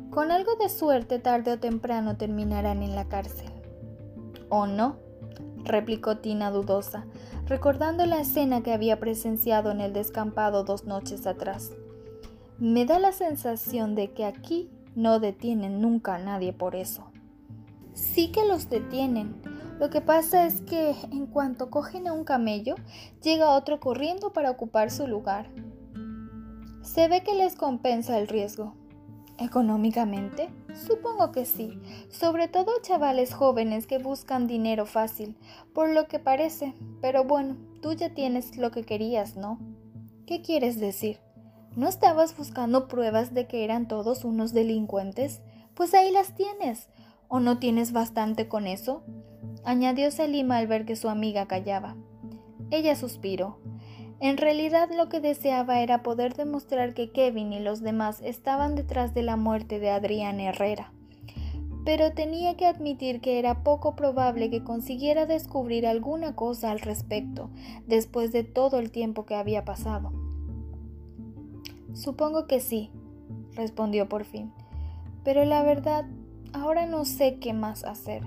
con 0.09 0.31
algo 0.31 0.55
de 0.55 0.67
suerte 0.67 1.19
tarde 1.19 1.53
o 1.53 1.59
temprano 1.59 2.17
terminarán 2.17 2.83
en 2.83 2.95
la 2.95 3.07
cárcel. 3.07 3.49
¿O 4.49 4.67
no? 4.67 4.97
replicó 5.63 6.17
Tina 6.17 6.51
dudosa, 6.51 7.05
recordando 7.47 8.05
la 8.05 8.21
escena 8.21 8.61
que 8.61 8.73
había 8.73 8.99
presenciado 8.99 9.71
en 9.71 9.81
el 9.81 9.93
descampado 9.93 10.63
dos 10.63 10.85
noches 10.85 11.27
atrás. 11.27 11.71
Me 12.59 12.85
da 12.85 12.99
la 12.99 13.11
sensación 13.11 13.95
de 13.95 14.11
que 14.11 14.25
aquí 14.25 14.69
no 14.95 15.19
detienen 15.19 15.81
nunca 15.81 16.15
a 16.15 16.19
nadie 16.19 16.53
por 16.53 16.75
eso. 16.75 17.11
Sí 17.93 18.31
que 18.31 18.45
los 18.45 18.69
detienen. 18.69 19.41
Lo 19.79 19.89
que 19.89 20.01
pasa 20.01 20.45
es 20.45 20.61
que 20.61 20.95
en 21.11 21.25
cuanto 21.25 21.69
cogen 21.69 22.07
a 22.07 22.13
un 22.13 22.23
camello, 22.23 22.75
llega 23.23 23.55
otro 23.55 23.79
corriendo 23.79 24.31
para 24.31 24.51
ocupar 24.51 24.91
su 24.91 25.07
lugar. 25.07 25.49
Se 26.83 27.07
ve 27.07 27.23
que 27.23 27.33
les 27.33 27.55
compensa 27.55 28.19
el 28.19 28.27
riesgo. 28.27 28.75
¿Económicamente? 29.37 30.49
Supongo 30.73 31.31
que 31.31 31.45
sí, 31.45 31.79
sobre 32.09 32.47
todo 32.47 32.71
chavales 32.81 33.33
jóvenes 33.33 33.87
que 33.87 33.97
buscan 33.97 34.47
dinero 34.47 34.85
fácil, 34.85 35.37
por 35.73 35.89
lo 35.89 36.07
que 36.07 36.19
parece. 36.19 36.73
Pero 37.01 37.23
bueno, 37.23 37.57
tú 37.81 37.93
ya 37.93 38.13
tienes 38.13 38.57
lo 38.57 38.71
que 38.71 38.83
querías, 38.83 39.35
¿no? 39.35 39.59
¿Qué 40.25 40.41
quieres 40.41 40.79
decir? 40.79 41.19
¿No 41.75 41.87
estabas 41.87 42.35
buscando 42.37 42.87
pruebas 42.87 43.33
de 43.33 43.47
que 43.47 43.63
eran 43.63 43.87
todos 43.87 44.25
unos 44.25 44.53
delincuentes? 44.53 45.41
Pues 45.73 45.93
ahí 45.93 46.11
las 46.11 46.35
tienes. 46.35 46.89
¿O 47.27 47.39
no 47.39 47.59
tienes 47.59 47.93
bastante 47.93 48.47
con 48.47 48.67
eso? 48.67 49.03
añadió 49.63 50.11
Salima 50.11 50.57
al 50.57 50.67
ver 50.67 50.85
que 50.85 50.95
su 50.95 51.09
amiga 51.09 51.47
callaba. 51.47 51.95
Ella 52.71 52.95
suspiró. 52.95 53.59
En 54.21 54.37
realidad 54.37 54.87
lo 54.95 55.09
que 55.09 55.19
deseaba 55.19 55.81
era 55.81 56.03
poder 56.03 56.35
demostrar 56.35 56.93
que 56.93 57.09
Kevin 57.09 57.53
y 57.53 57.59
los 57.59 57.81
demás 57.81 58.21
estaban 58.23 58.75
detrás 58.75 59.15
de 59.15 59.23
la 59.23 59.35
muerte 59.35 59.79
de 59.79 59.89
Adrián 59.89 60.39
Herrera. 60.39 60.93
Pero 61.85 62.13
tenía 62.13 62.55
que 62.55 62.67
admitir 62.67 63.19
que 63.19 63.39
era 63.39 63.63
poco 63.63 63.95
probable 63.95 64.51
que 64.51 64.63
consiguiera 64.63 65.25
descubrir 65.25 65.87
alguna 65.87 66.35
cosa 66.35 66.69
al 66.69 66.81
respecto 66.81 67.49
después 67.87 68.31
de 68.31 68.43
todo 68.43 68.77
el 68.77 68.91
tiempo 68.91 69.25
que 69.25 69.33
había 69.33 69.65
pasado. 69.65 70.13
Supongo 71.95 72.45
que 72.45 72.59
sí, 72.59 72.91
respondió 73.55 74.07
por 74.07 74.23
fin. 74.23 74.53
Pero 75.23 75.45
la 75.45 75.63
verdad, 75.63 76.05
ahora 76.53 76.85
no 76.85 77.05
sé 77.05 77.39
qué 77.39 77.53
más 77.53 77.83
hacer, 77.85 78.21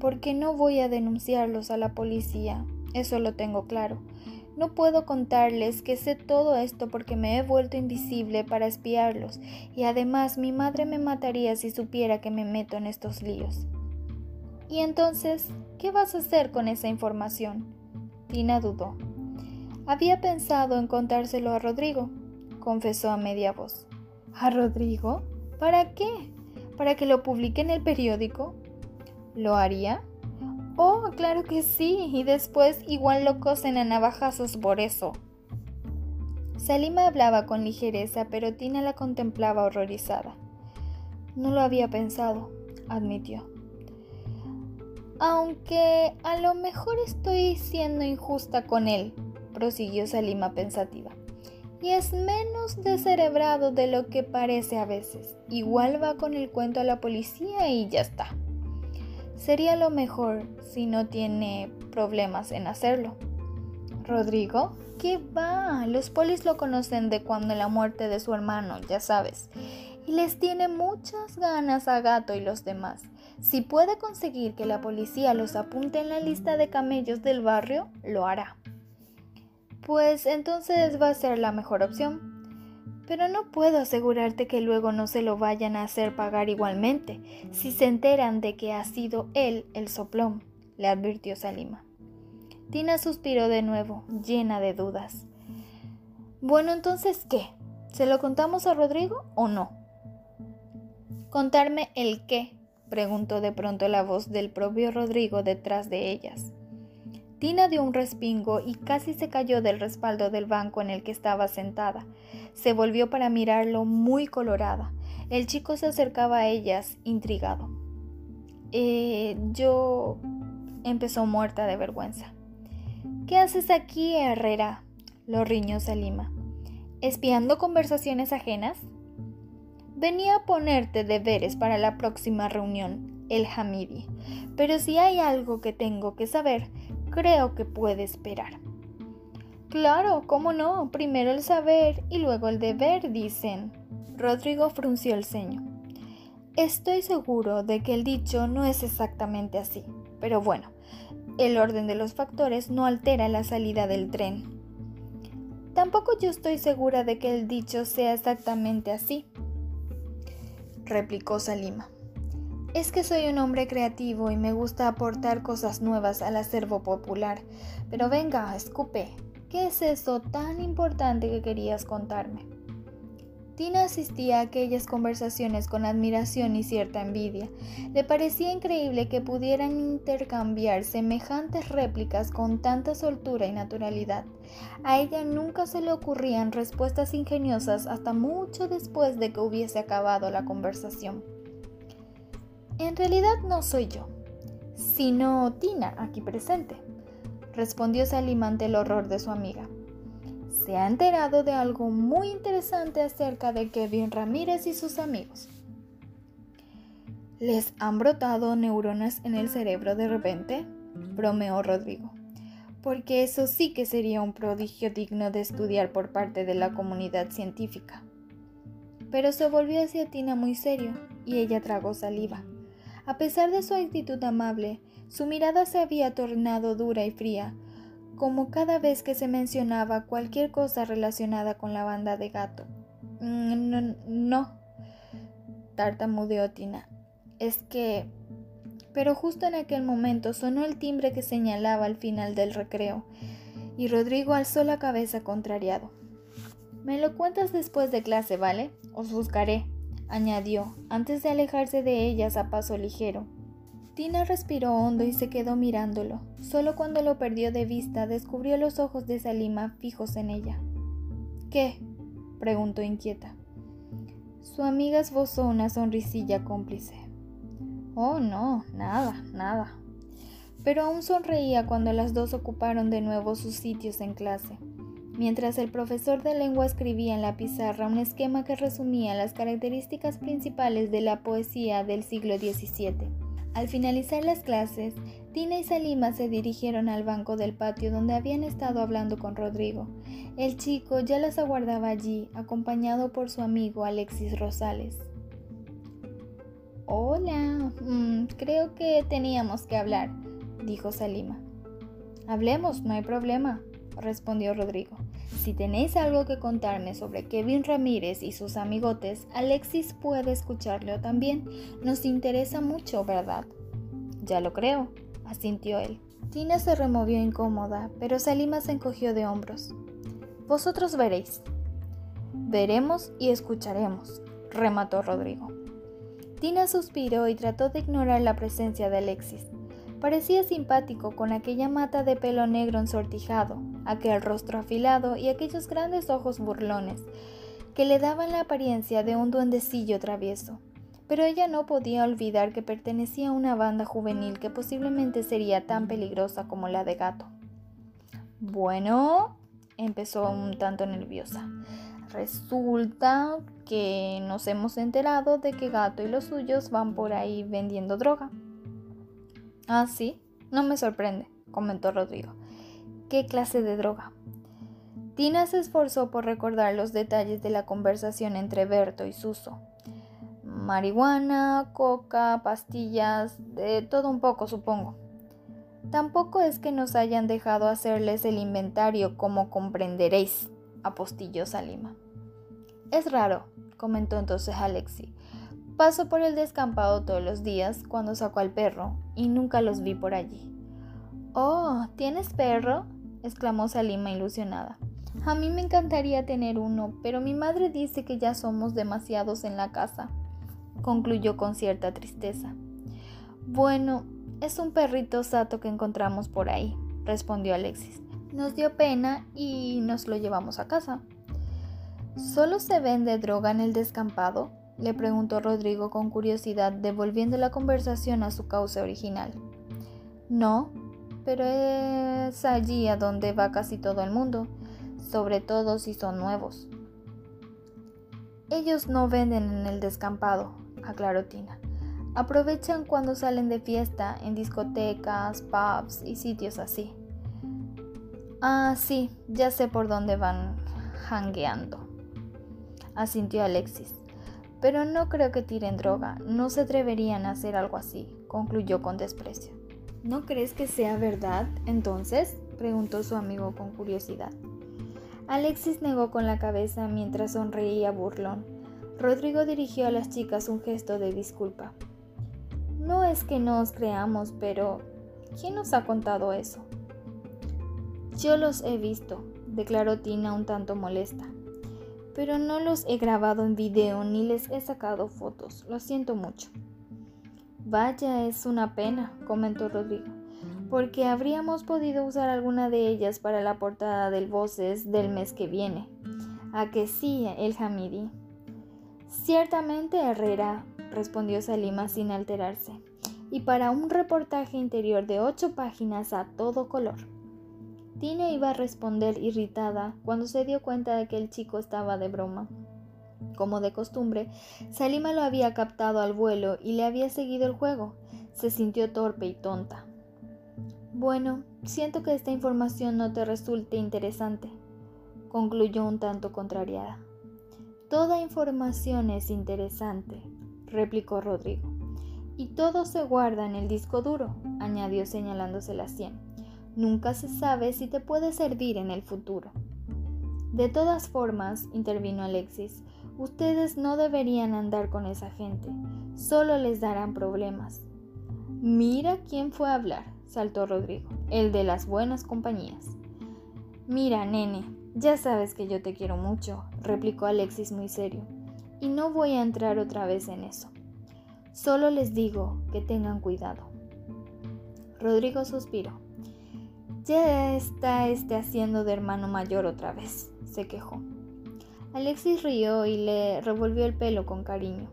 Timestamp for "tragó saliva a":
221.60-223.18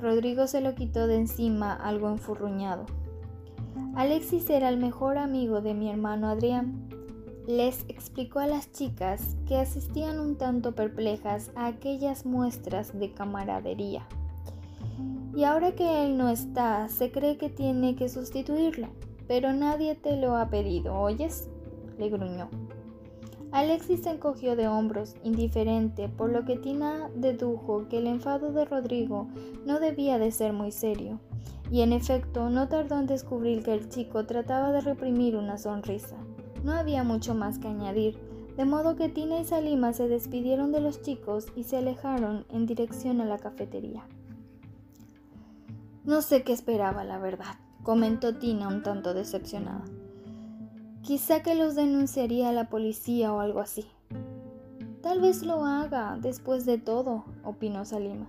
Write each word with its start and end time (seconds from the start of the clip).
Rodrigo 0.00 0.48
se 0.48 0.60
lo 0.60 0.74
quitó 0.74 1.06
de 1.06 1.14
encima 1.14 1.72
algo 1.72 2.08
enfurruñado. 2.08 2.86
Alexis 3.94 4.50
era 4.50 4.68
el 4.68 4.76
mejor 4.76 5.18
amigo 5.18 5.60
de 5.60 5.74
mi 5.74 5.88
hermano 5.88 6.26
Adrián. 6.26 6.88
Les 7.46 7.84
explicó 7.86 8.40
a 8.40 8.48
las 8.48 8.72
chicas 8.72 9.36
que 9.46 9.56
asistían 9.56 10.18
un 10.18 10.36
tanto 10.36 10.74
perplejas 10.74 11.52
a 11.54 11.66
aquellas 11.66 12.26
muestras 12.26 12.98
de 12.98 13.12
camaradería. 13.12 14.04
Y 15.32 15.44
ahora 15.44 15.76
que 15.76 16.04
él 16.04 16.18
no 16.18 16.28
está, 16.28 16.88
se 16.88 17.12
cree 17.12 17.36
que 17.38 17.50
tiene 17.50 17.94
que 17.94 18.08
sustituirlo. 18.08 18.88
Pero 19.28 19.52
nadie 19.52 19.94
te 19.94 20.16
lo 20.16 20.36
ha 20.36 20.48
pedido, 20.48 20.94
¿oyes? 20.98 21.48
le 21.98 22.08
gruñó. 22.10 22.48
Alexis 23.52 24.02
se 24.02 24.10
encogió 24.10 24.56
de 24.56 24.68
hombros, 24.68 25.14
indiferente, 25.22 26.08
por 26.08 26.30
lo 26.30 26.44
que 26.44 26.56
Tina 26.56 27.10
dedujo 27.14 27.88
que 27.88 27.98
el 27.98 28.06
enfado 28.06 28.52
de 28.52 28.64
Rodrigo 28.64 29.28
no 29.64 29.80
debía 29.80 30.18
de 30.18 30.30
ser 30.30 30.52
muy 30.52 30.72
serio, 30.72 31.20
y 31.70 31.80
en 31.80 31.92
efecto 31.92 32.50
no 32.50 32.68
tardó 32.68 32.98
en 32.98 33.06
descubrir 33.06 33.62
que 33.62 33.72
el 33.72 33.88
chico 33.88 34.26
trataba 34.26 34.72
de 34.72 34.80
reprimir 34.80 35.36
una 35.36 35.58
sonrisa. 35.58 36.16
No 36.64 36.72
había 36.72 37.04
mucho 37.04 37.34
más 37.34 37.58
que 37.58 37.68
añadir, 37.68 38.18
de 38.56 38.64
modo 38.64 38.96
que 38.96 39.08
Tina 39.08 39.38
y 39.38 39.44
Salima 39.44 39.92
se 39.92 40.08
despidieron 40.08 40.72
de 40.72 40.80
los 40.80 41.02
chicos 41.02 41.46
y 41.54 41.64
se 41.64 41.78
alejaron 41.78 42.44
en 42.50 42.66
dirección 42.66 43.20
a 43.20 43.24
la 43.24 43.38
cafetería. 43.38 44.04
No 46.04 46.20
sé 46.22 46.42
qué 46.42 46.52
esperaba, 46.52 47.04
la 47.04 47.18
verdad 47.18 47.56
comentó 47.86 48.34
Tina 48.34 48.66
un 48.66 48.82
tanto 48.82 49.14
decepcionada. 49.14 49.84
Quizá 51.02 51.44
que 51.44 51.54
los 51.54 51.76
denunciaría 51.76 52.48
a 52.48 52.52
la 52.52 52.68
policía 52.68 53.32
o 53.32 53.38
algo 53.38 53.60
así. 53.60 53.86
Tal 55.02 55.20
vez 55.20 55.44
lo 55.44 55.64
haga, 55.64 56.18
después 56.20 56.66
de 56.66 56.78
todo, 56.78 57.24
opinó 57.44 57.84
Salima. 57.84 58.28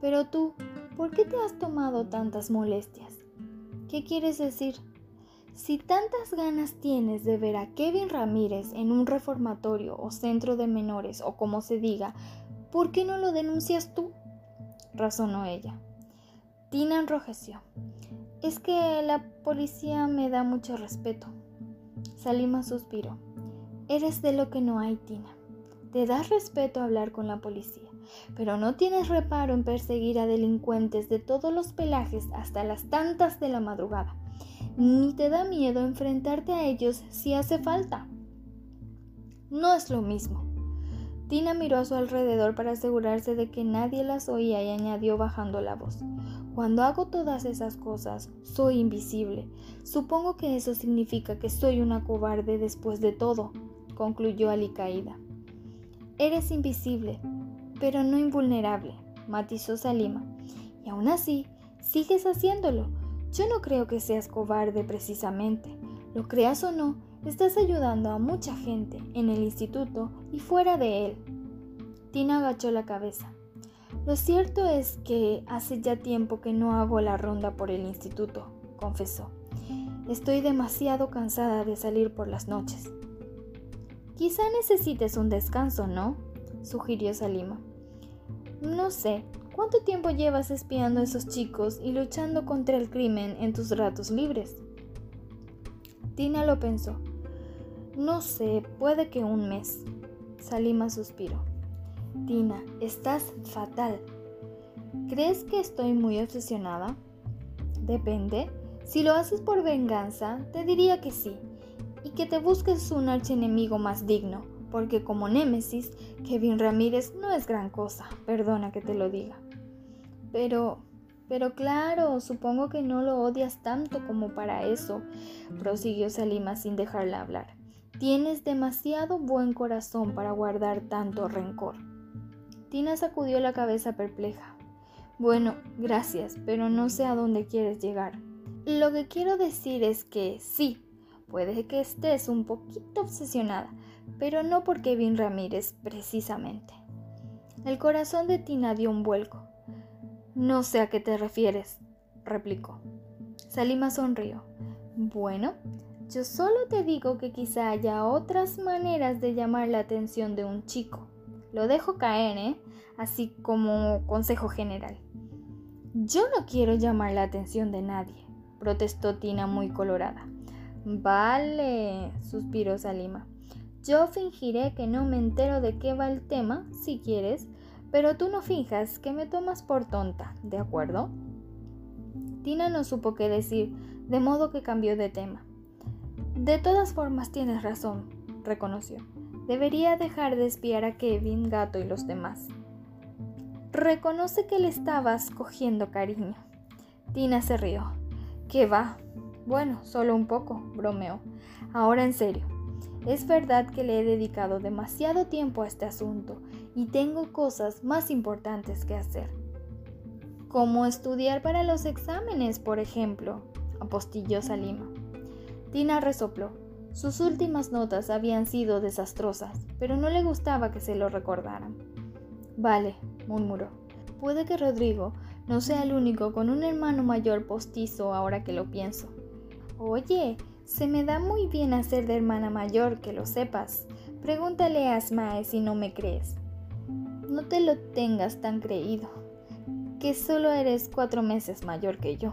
Pero 0.00 0.26
tú, 0.26 0.54
¿por 0.96 1.12
qué 1.12 1.24
te 1.24 1.36
has 1.36 1.56
tomado 1.56 2.06
tantas 2.06 2.50
molestias? 2.50 3.14
¿Qué 3.88 4.02
quieres 4.02 4.38
decir? 4.38 4.74
Si 5.54 5.78
tantas 5.78 6.32
ganas 6.36 6.72
tienes 6.72 7.22
de 7.22 7.38
ver 7.38 7.58
a 7.58 7.68
Kevin 7.76 8.08
Ramírez 8.08 8.72
en 8.72 8.90
un 8.90 9.06
reformatorio 9.06 9.96
o 9.96 10.10
centro 10.10 10.56
de 10.56 10.66
menores 10.66 11.22
o 11.24 11.36
como 11.36 11.60
se 11.60 11.78
diga, 11.78 12.12
¿por 12.72 12.90
qué 12.90 13.04
no 13.04 13.18
lo 13.18 13.30
denuncias 13.30 13.94
tú? 13.94 14.10
razonó 14.94 15.44
ella. 15.44 15.78
Tina 16.70 16.98
enrojeció. 16.98 17.62
Es 18.42 18.58
que 18.58 19.00
la 19.02 19.24
policía 19.44 20.08
me 20.08 20.28
da 20.28 20.42
mucho 20.42 20.76
respeto. 20.76 21.28
Salima 22.16 22.64
suspiró. 22.64 23.18
Eres 23.88 24.20
de 24.20 24.32
lo 24.32 24.50
que 24.50 24.60
no 24.60 24.80
hay, 24.80 24.96
Tina. 24.96 25.36
Te 25.92 26.06
das 26.06 26.28
respeto 26.28 26.80
hablar 26.80 27.12
con 27.12 27.28
la 27.28 27.40
policía, 27.40 27.88
pero 28.34 28.56
no 28.56 28.74
tienes 28.74 29.08
reparo 29.08 29.54
en 29.54 29.62
perseguir 29.62 30.18
a 30.18 30.26
delincuentes 30.26 31.08
de 31.08 31.20
todos 31.20 31.54
los 31.54 31.72
pelajes 31.72 32.24
hasta 32.34 32.64
las 32.64 32.90
tantas 32.90 33.38
de 33.38 33.48
la 33.48 33.60
madrugada. 33.60 34.16
Ni 34.76 35.14
te 35.14 35.28
da 35.28 35.44
miedo 35.44 35.86
enfrentarte 35.86 36.52
a 36.52 36.64
ellos 36.64 37.04
si 37.10 37.32
hace 37.32 37.60
falta. 37.60 38.08
No 39.50 39.72
es 39.72 39.88
lo 39.88 40.02
mismo. 40.02 40.45
Tina 41.28 41.54
miró 41.54 41.78
a 41.78 41.84
su 41.84 41.94
alrededor 41.94 42.54
para 42.54 42.72
asegurarse 42.72 43.34
de 43.34 43.50
que 43.50 43.64
nadie 43.64 44.04
las 44.04 44.28
oía 44.28 44.62
y 44.62 44.70
añadió 44.70 45.16
bajando 45.18 45.60
la 45.60 45.74
voz. 45.74 45.98
Cuando 46.54 46.84
hago 46.84 47.06
todas 47.06 47.44
esas 47.44 47.76
cosas, 47.76 48.30
soy 48.42 48.78
invisible. 48.78 49.48
Supongo 49.82 50.36
que 50.36 50.56
eso 50.56 50.74
significa 50.74 51.38
que 51.38 51.50
soy 51.50 51.80
una 51.80 52.04
cobarde 52.04 52.58
después 52.58 53.00
de 53.00 53.12
todo, 53.12 53.52
concluyó 53.96 54.50
Alicaída. 54.50 55.18
Eres 56.18 56.50
invisible, 56.50 57.18
pero 57.80 58.04
no 58.04 58.18
invulnerable, 58.18 58.94
matizó 59.26 59.76
Salima. 59.76 60.24
Y 60.84 60.88
aún 60.88 61.08
así, 61.08 61.46
sigues 61.80 62.24
haciéndolo. 62.24 62.86
Yo 63.32 63.48
no 63.48 63.60
creo 63.60 63.86
que 63.86 64.00
seas 64.00 64.28
cobarde 64.28 64.84
precisamente. 64.84 65.76
Lo 66.14 66.28
creas 66.28 66.64
o 66.64 66.72
no, 66.72 66.96
estás 67.28 67.56
ayudando 67.56 68.10
a 68.10 68.18
mucha 68.18 68.56
gente 68.56 69.02
en 69.14 69.30
el 69.30 69.42
instituto 69.42 70.10
y 70.32 70.38
fuera 70.38 70.76
de 70.76 71.06
él. 71.06 71.16
Tina 72.12 72.38
agachó 72.38 72.70
la 72.70 72.86
cabeza. 72.86 73.32
Lo 74.06 74.16
cierto 74.16 74.66
es 74.66 74.98
que 75.04 75.42
hace 75.46 75.80
ya 75.80 75.96
tiempo 75.96 76.40
que 76.40 76.52
no 76.52 76.74
hago 76.74 77.00
la 77.00 77.16
ronda 77.16 77.56
por 77.56 77.70
el 77.70 77.82
instituto, 77.82 78.46
confesó. 78.76 79.30
Estoy 80.08 80.40
demasiado 80.40 81.10
cansada 81.10 81.64
de 81.64 81.74
salir 81.74 82.14
por 82.14 82.28
las 82.28 82.46
noches. 82.46 82.88
Quizá 84.16 84.42
necesites 84.56 85.16
un 85.16 85.28
descanso, 85.28 85.86
¿no? 85.88 86.16
sugirió 86.62 87.12
Salima. 87.12 87.58
No 88.60 88.90
sé, 88.90 89.24
¿cuánto 89.54 89.80
tiempo 89.80 90.10
llevas 90.10 90.50
espiando 90.50 91.00
a 91.00 91.02
esos 91.02 91.26
chicos 91.28 91.80
y 91.82 91.92
luchando 91.92 92.46
contra 92.46 92.76
el 92.76 92.88
crimen 92.88 93.36
en 93.40 93.52
tus 93.52 93.76
ratos 93.76 94.10
libres? 94.10 94.56
Tina 96.14 96.46
lo 96.46 96.58
pensó. 96.58 96.96
No 97.96 98.20
sé, 98.20 98.62
puede 98.78 99.08
que 99.08 99.24
un 99.24 99.48
mes. 99.48 99.80
Salima 100.38 100.90
suspiró. 100.90 101.42
Tina, 102.26 102.62
estás 102.80 103.32
fatal. 103.44 103.98
¿Crees 105.08 105.44
que 105.44 105.60
estoy 105.60 105.94
muy 105.94 106.20
obsesionada? 106.20 106.94
Depende. 107.80 108.50
Si 108.84 109.02
lo 109.02 109.14
haces 109.14 109.40
por 109.40 109.62
venganza, 109.62 110.40
te 110.52 110.64
diría 110.64 111.00
que 111.00 111.10
sí, 111.10 111.38
y 112.04 112.10
que 112.10 112.26
te 112.26 112.38
busques 112.38 112.90
un 112.90 113.08
archienemigo 113.08 113.78
más 113.78 114.06
digno, 114.06 114.42
porque 114.70 115.02
como 115.02 115.28
Némesis, 115.28 115.90
Kevin 116.28 116.58
Ramírez 116.58 117.14
no 117.18 117.32
es 117.32 117.46
gran 117.46 117.70
cosa, 117.70 118.06
perdona 118.26 118.72
que 118.72 118.82
te 118.82 118.94
lo 118.94 119.08
diga. 119.08 119.36
Pero, 120.32 120.78
pero 121.28 121.54
claro, 121.54 122.20
supongo 122.20 122.68
que 122.68 122.82
no 122.82 123.00
lo 123.00 123.18
odias 123.18 123.62
tanto 123.62 124.06
como 124.06 124.34
para 124.34 124.66
eso, 124.66 125.00
prosiguió 125.58 126.10
Salima 126.10 126.56
sin 126.56 126.76
dejarla 126.76 127.22
hablar. 127.22 127.55
Tienes 127.98 128.44
demasiado 128.44 129.18
buen 129.18 129.54
corazón 129.54 130.14
para 130.14 130.30
guardar 130.32 130.82
tanto 130.82 131.28
rencor. 131.28 131.76
Tina 132.68 132.94
sacudió 132.98 133.40
la 133.40 133.54
cabeza 133.54 133.96
perpleja. 133.96 134.54
Bueno, 135.18 135.54
gracias, 135.78 136.36
pero 136.44 136.68
no 136.68 136.90
sé 136.90 137.06
a 137.06 137.14
dónde 137.14 137.46
quieres 137.46 137.78
llegar. 137.78 138.18
Lo 138.66 138.92
que 138.92 139.08
quiero 139.08 139.38
decir 139.38 139.82
es 139.82 140.04
que 140.04 140.38
sí, 140.40 140.84
puede 141.26 141.66
que 141.66 141.80
estés 141.80 142.28
un 142.28 142.44
poquito 142.44 143.00
obsesionada, 143.00 143.70
pero 144.18 144.42
no 144.42 144.62
por 144.62 144.82
Kevin 144.82 145.16
Ramírez 145.16 145.72
precisamente. 145.82 146.74
El 147.64 147.78
corazón 147.78 148.26
de 148.26 148.38
Tina 148.38 148.74
dio 148.74 148.90
un 148.90 149.02
vuelco. 149.02 149.42
No 150.34 150.62
sé 150.62 150.80
a 150.80 150.90
qué 150.90 151.00
te 151.00 151.16
refieres, 151.16 151.78
replicó. 152.24 152.78
Salima 153.48 153.90
sonrió. 153.90 154.44
Bueno, 154.96 155.54
yo 156.08 156.24
solo 156.24 156.54
te 156.68 156.84
digo 156.84 157.18
que 157.18 157.32
quizá 157.32 157.70
haya 157.70 158.04
otras 158.04 158.58
maneras 158.58 159.20
de 159.20 159.34
llamar 159.34 159.68
la 159.68 159.80
atención 159.80 160.36
de 160.36 160.44
un 160.44 160.64
chico. 160.64 161.08
Lo 161.52 161.66
dejo 161.68 161.96
caer, 161.98 162.38
¿eh? 162.38 162.56
Así 162.96 163.34
como 163.42 164.02
consejo 164.06 164.48
general. 164.48 164.96
Yo 165.94 166.22
no 166.36 166.46
quiero 166.46 166.74
llamar 166.74 167.12
la 167.12 167.24
atención 167.24 167.72
de 167.72 167.82
nadie, 167.82 168.26
protestó 168.60 169.16
Tina 169.16 169.46
muy 169.46 169.70
colorada. 169.70 170.28
Vale, 170.84 172.12
suspiró 172.22 172.78
Salima. 172.78 173.26
Yo 173.82 174.06
fingiré 174.06 174.74
que 174.74 174.86
no 174.86 175.04
me 175.04 175.16
entero 175.16 175.60
de 175.60 175.78
qué 175.78 175.94
va 175.94 176.10
el 176.10 176.20
tema, 176.20 176.66
si 176.72 177.00
quieres, 177.00 177.48
pero 177.90 178.16
tú 178.16 178.28
no 178.28 178.42
finjas 178.42 178.98
que 178.98 179.12
me 179.12 179.26
tomas 179.26 179.62
por 179.62 179.86
tonta, 179.86 180.34
¿de 180.42 180.58
acuerdo? 180.58 181.08
Tina 182.42 182.68
no 182.68 182.84
supo 182.84 183.14
qué 183.14 183.28
decir, 183.28 183.72
de 184.06 184.20
modo 184.20 184.50
que 184.50 184.62
cambió 184.62 184.96
de 184.96 185.08
tema. 185.08 185.44
De 186.36 186.58
todas 186.58 186.92
formas 186.92 187.32
tienes 187.32 187.62
razón, 187.62 188.10
reconoció. 188.44 188.98
Debería 189.48 189.96
dejar 189.96 190.36
de 190.36 190.44
espiar 190.44 190.84
a 190.84 190.98
Kevin, 190.98 191.48
Gato 191.48 191.78
y 191.78 191.84
los 191.84 192.06
demás. 192.06 192.48
Reconoce 193.72 194.46
que 194.46 194.58
le 194.58 194.68
estabas 194.68 195.30
cogiendo 195.30 195.90
cariño. 195.90 196.34
Tina 197.14 197.40
se 197.40 197.56
rió. 197.56 197.90
¿Qué 198.48 198.66
va? 198.66 198.98
Bueno, 199.46 199.82
solo 199.82 200.14
un 200.14 200.26
poco, 200.26 200.60
bromeó. 200.74 201.20
Ahora 201.72 202.04
en 202.04 202.12
serio. 202.12 202.44
Es 203.06 203.26
verdad 203.26 203.70
que 203.70 203.82
le 203.82 204.00
he 204.00 204.04
dedicado 204.04 204.60
demasiado 204.60 205.28
tiempo 205.28 205.62
a 205.62 205.66
este 205.66 205.86
asunto 205.86 206.42
y 206.74 206.86
tengo 206.86 207.32
cosas 207.32 207.82
más 207.82 208.10
importantes 208.10 208.84
que 208.84 208.94
hacer. 208.94 209.30
Como 210.48 210.84
estudiar 210.84 211.40
para 211.40 211.62
los 211.62 211.86
exámenes, 211.86 212.58
por 212.58 212.78
ejemplo, 212.78 213.40
apostilló 213.80 214.42
Salima. 214.42 214.86
Tina 215.72 216.00
resopló. 216.00 216.50
Sus 216.92 217.20
últimas 217.20 217.72
notas 217.72 218.08
habían 218.08 218.46
sido 218.46 218.80
desastrosas, 218.80 219.66
pero 219.78 219.96
no 219.96 220.08
le 220.08 220.22
gustaba 220.22 220.70
que 220.70 220.80
se 220.80 220.94
lo 220.94 221.08
recordaran. 221.08 221.76
Vale, 222.56 222.96
murmuró. 223.26 223.68
Puede 224.20 224.46
que 224.46 224.56
Rodrigo 224.56 225.12
no 225.46 225.60
sea 225.60 225.82
el 225.82 225.92
único 225.92 226.32
con 226.32 226.48
un 226.48 226.64
hermano 226.64 227.02
mayor 227.02 227.46
postizo 227.46 228.14
ahora 228.14 228.44
que 228.44 228.52
lo 228.52 228.70
pienso. 228.70 229.08
Oye, 229.78 230.38
se 230.64 230.86
me 230.86 231.04
da 231.04 231.18
muy 231.18 231.46
bien 231.46 231.74
hacer 231.74 232.06
de 232.06 232.16
hermana 232.16 232.50
mayor, 232.50 233.00
que 233.00 233.12
lo 233.12 233.26
sepas. 233.26 233.86
Pregúntale 234.22 234.88
a 234.88 234.96
Asmae 234.96 235.44
si 235.44 235.60
no 235.60 235.74
me 235.74 235.94
crees. 235.94 236.34
No 237.28 237.44
te 237.44 237.60
lo 237.60 237.76
tengas 237.78 238.40
tan 238.40 238.60
creído, 238.60 239.08
que 240.00 240.14
solo 240.14 240.50
eres 240.50 240.90
cuatro 240.92 241.22
meses 241.22 241.64
mayor 241.64 241.98
que 241.98 242.16
yo. 242.16 242.30